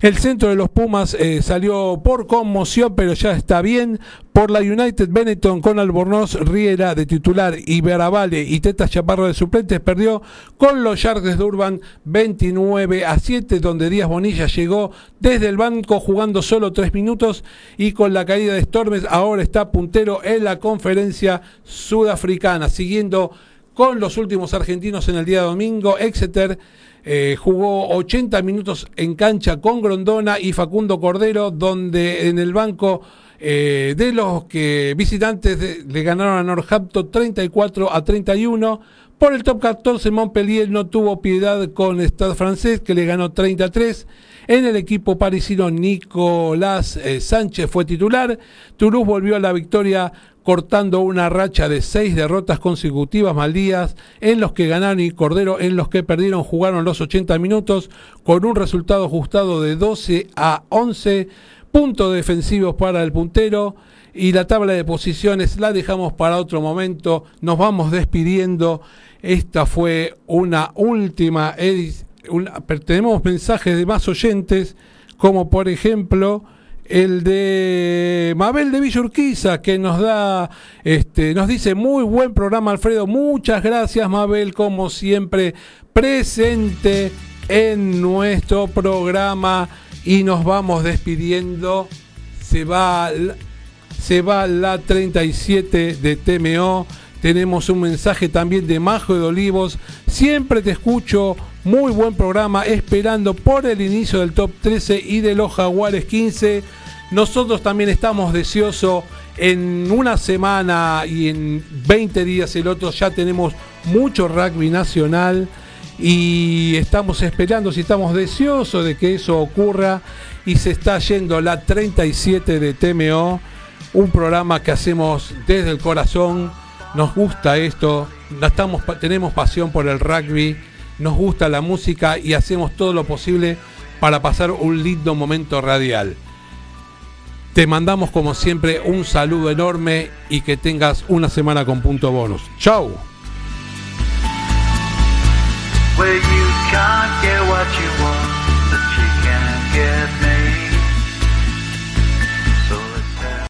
El 0.00 0.16
centro 0.16 0.48
de 0.48 0.54
los 0.54 0.68
Pumas 0.68 1.14
eh, 1.14 1.42
salió 1.42 2.00
por 2.04 2.26
conmoción, 2.28 2.94
pero 2.94 3.14
ya 3.14 3.32
está 3.32 3.62
bien. 3.62 3.98
Por 4.38 4.52
la 4.52 4.60
United 4.60 5.08
Benetton 5.10 5.60
con 5.60 5.80
Albornoz, 5.80 6.34
Riera 6.34 6.94
de 6.94 7.06
titular 7.06 7.56
y 7.58 7.80
Veravale 7.80 8.40
y 8.40 8.60
Teta 8.60 8.88
Chaparro 8.88 9.26
de 9.26 9.34
suplentes 9.34 9.80
perdió 9.80 10.22
con 10.56 10.84
los 10.84 11.02
Yardes 11.02 11.36
de 11.36 11.42
Urban 11.42 11.80
29 12.04 13.04
a 13.04 13.18
7, 13.18 13.58
donde 13.58 13.90
Díaz 13.90 14.08
Bonilla 14.08 14.46
llegó 14.46 14.92
desde 15.18 15.48
el 15.48 15.56
banco 15.56 15.98
jugando 15.98 16.40
solo 16.40 16.72
3 16.72 16.94
minutos 16.94 17.42
y 17.76 17.90
con 17.90 18.14
la 18.14 18.24
caída 18.24 18.54
de 18.54 18.62
Stormes 18.62 19.04
ahora 19.10 19.42
está 19.42 19.72
puntero 19.72 20.22
en 20.22 20.44
la 20.44 20.60
conferencia 20.60 21.42
sudafricana, 21.64 22.68
siguiendo 22.68 23.32
con 23.74 23.98
los 23.98 24.18
últimos 24.18 24.54
argentinos 24.54 25.08
en 25.08 25.16
el 25.16 25.24
día 25.24 25.42
domingo, 25.42 25.98
Exeter 25.98 26.56
eh, 27.02 27.34
jugó 27.36 27.88
80 27.88 28.40
minutos 28.42 28.86
en 28.94 29.16
cancha 29.16 29.60
con 29.60 29.80
Grondona 29.80 30.38
y 30.38 30.52
Facundo 30.52 31.00
Cordero, 31.00 31.50
donde 31.50 32.28
en 32.28 32.38
el 32.38 32.52
banco 32.52 33.02
eh, 33.40 33.94
de 33.96 34.12
los 34.12 34.44
que 34.44 34.94
visitantes 34.96 35.86
le 35.86 36.02
ganaron 36.02 36.38
a 36.38 36.42
Northampton 36.42 37.10
34 37.10 37.92
a 37.92 38.04
31. 38.04 38.80
Por 39.18 39.32
el 39.32 39.42
top 39.42 39.60
14, 39.60 40.10
Montpellier 40.10 40.70
no 40.70 40.86
tuvo 40.86 41.20
piedad 41.20 41.72
con 41.72 42.00
Stade 42.00 42.34
francés, 42.34 42.80
que 42.80 42.94
le 42.94 43.04
ganó 43.04 43.32
33. 43.32 44.06
En 44.46 44.64
el 44.64 44.76
equipo 44.76 45.18
parisino, 45.18 45.70
Nicolás 45.70 46.96
eh, 46.96 47.20
Sánchez 47.20 47.70
fue 47.70 47.84
titular. 47.84 48.38
Toulouse 48.76 49.06
volvió 49.06 49.36
a 49.36 49.40
la 49.40 49.52
victoria 49.52 50.12
cortando 50.48 51.00
una 51.00 51.28
racha 51.28 51.68
de 51.68 51.82
seis 51.82 52.16
derrotas 52.16 52.58
consecutivas 52.58 53.34
maldías 53.34 53.96
en 54.22 54.40
los 54.40 54.52
que 54.52 54.66
ganaron 54.66 55.00
y 55.00 55.10
Cordero 55.10 55.60
en 55.60 55.76
los 55.76 55.90
que 55.90 56.02
perdieron 56.02 56.42
jugaron 56.42 56.86
los 56.86 57.02
80 57.02 57.38
minutos 57.38 57.90
con 58.22 58.46
un 58.46 58.56
resultado 58.56 59.04
ajustado 59.04 59.60
de 59.60 59.76
12 59.76 60.28
a 60.36 60.62
11 60.70 61.28
puntos 61.70 62.14
defensivos 62.14 62.74
para 62.74 63.02
el 63.02 63.12
puntero 63.12 63.76
y 64.14 64.32
la 64.32 64.46
tabla 64.46 64.72
de 64.72 64.84
posiciones 64.84 65.58
la 65.60 65.72
dejamos 65.72 66.12
para 66.14 66.38
otro 66.38 66.60
momento 66.60 67.24
nos 67.40 67.58
vamos 67.58 67.90
despidiendo 67.90 68.80
esta 69.22 69.66
fue 69.66 70.16
una 70.26 70.72
última 70.74 71.54
tenemos 72.84 73.24
mensajes 73.24 73.76
de 73.76 73.86
más 73.86 74.08
oyentes 74.08 74.76
como 75.16 75.50
por 75.50 75.68
ejemplo 75.68 76.44
el 76.88 77.22
de 77.22 78.32
Mabel 78.36 78.72
de 78.72 78.80
Villurquiza, 78.80 79.60
que 79.60 79.78
nos 79.78 80.00
da, 80.00 80.48
este, 80.84 81.34
nos 81.34 81.46
dice 81.46 81.74
muy 81.74 82.02
buen 82.02 82.32
programa, 82.32 82.70
Alfredo. 82.70 83.06
Muchas 83.06 83.62
gracias, 83.62 84.08
Mabel, 84.08 84.54
como 84.54 84.88
siempre, 84.88 85.54
presente 85.92 87.12
en 87.48 88.00
nuestro 88.00 88.68
programa. 88.68 89.68
Y 90.04 90.24
nos 90.24 90.44
vamos 90.44 90.84
despidiendo. 90.84 91.88
Se 92.42 92.64
va, 92.64 93.10
se 94.00 94.22
va 94.22 94.46
la 94.46 94.78
37 94.78 95.96
de 95.96 96.16
TMO. 96.16 96.86
Tenemos 97.20 97.68
un 97.68 97.80
mensaje 97.80 98.28
también 98.28 98.66
de 98.66 98.80
Majo 98.80 99.14
de 99.14 99.22
Olivos. 99.22 99.78
Siempre 100.06 100.62
te 100.62 100.70
escucho. 100.70 101.36
Muy 101.64 101.92
buen 101.92 102.14
programa. 102.14 102.64
Esperando 102.64 103.34
por 103.34 103.66
el 103.66 103.80
inicio 103.80 104.20
del 104.20 104.32
top 104.32 104.50
13 104.62 105.02
y 105.04 105.20
de 105.20 105.34
los 105.34 105.52
Jaguares 105.52 106.04
15. 106.04 106.62
Nosotros 107.10 107.62
también 107.62 107.90
estamos 107.90 108.32
deseosos. 108.32 109.04
En 109.36 109.88
una 109.90 110.16
semana 110.16 111.04
y 111.06 111.28
en 111.28 111.64
20 111.86 112.24
días 112.24 112.56
el 112.56 112.66
otro 112.66 112.90
ya 112.90 113.10
tenemos 113.10 113.54
mucho 113.84 114.26
rugby 114.26 114.68
nacional 114.68 115.48
y 115.98 116.76
estamos 116.76 117.22
esperando, 117.22 117.72
si 117.72 117.80
estamos 117.80 118.14
deseosos 118.14 118.84
de 118.84 118.96
que 118.96 119.14
eso 119.14 119.38
ocurra 119.40 120.00
y 120.46 120.56
se 120.56 120.70
está 120.70 120.98
yendo 120.98 121.40
la 121.40 121.62
37 121.62 122.60
de 122.60 122.74
TMO, 122.74 123.40
un 123.94 124.10
programa 124.10 124.62
que 124.62 124.70
hacemos 124.70 125.34
desde 125.46 125.70
el 125.70 125.78
corazón, 125.78 126.52
nos 126.94 127.14
gusta 127.14 127.56
esto, 127.58 128.06
estamos, 128.40 128.82
tenemos 129.00 129.32
pasión 129.32 129.72
por 129.72 129.88
el 129.88 129.98
rugby, 129.98 130.56
nos 130.98 131.16
gusta 131.16 131.48
la 131.48 131.60
música 131.60 132.18
y 132.18 132.34
hacemos 132.34 132.72
todo 132.76 132.92
lo 132.92 133.04
posible 133.04 133.56
para 133.98 134.22
pasar 134.22 134.52
un 134.52 134.82
lindo 134.82 135.14
momento 135.14 135.60
radial. 135.60 136.16
Te 137.54 137.66
mandamos 137.66 138.10
como 138.10 138.34
siempre 138.34 138.80
un 138.80 139.04
saludo 139.04 139.50
enorme 139.50 140.10
y 140.28 140.42
que 140.42 140.56
tengas 140.56 141.04
una 141.08 141.28
semana 141.28 141.64
con 141.64 141.82
punto 141.82 142.12
bonus. 142.12 142.42
¡Chao! 142.58 143.17
where 145.98 146.14
you 146.14 146.44
can't 146.70 147.12
get 147.22 147.40
what 147.50 147.66
you 147.74 147.88
want, 148.02 148.30
but 148.70 148.84
you 148.96 149.08
can 149.24 149.74
get 149.74 150.22
me. 150.22 150.27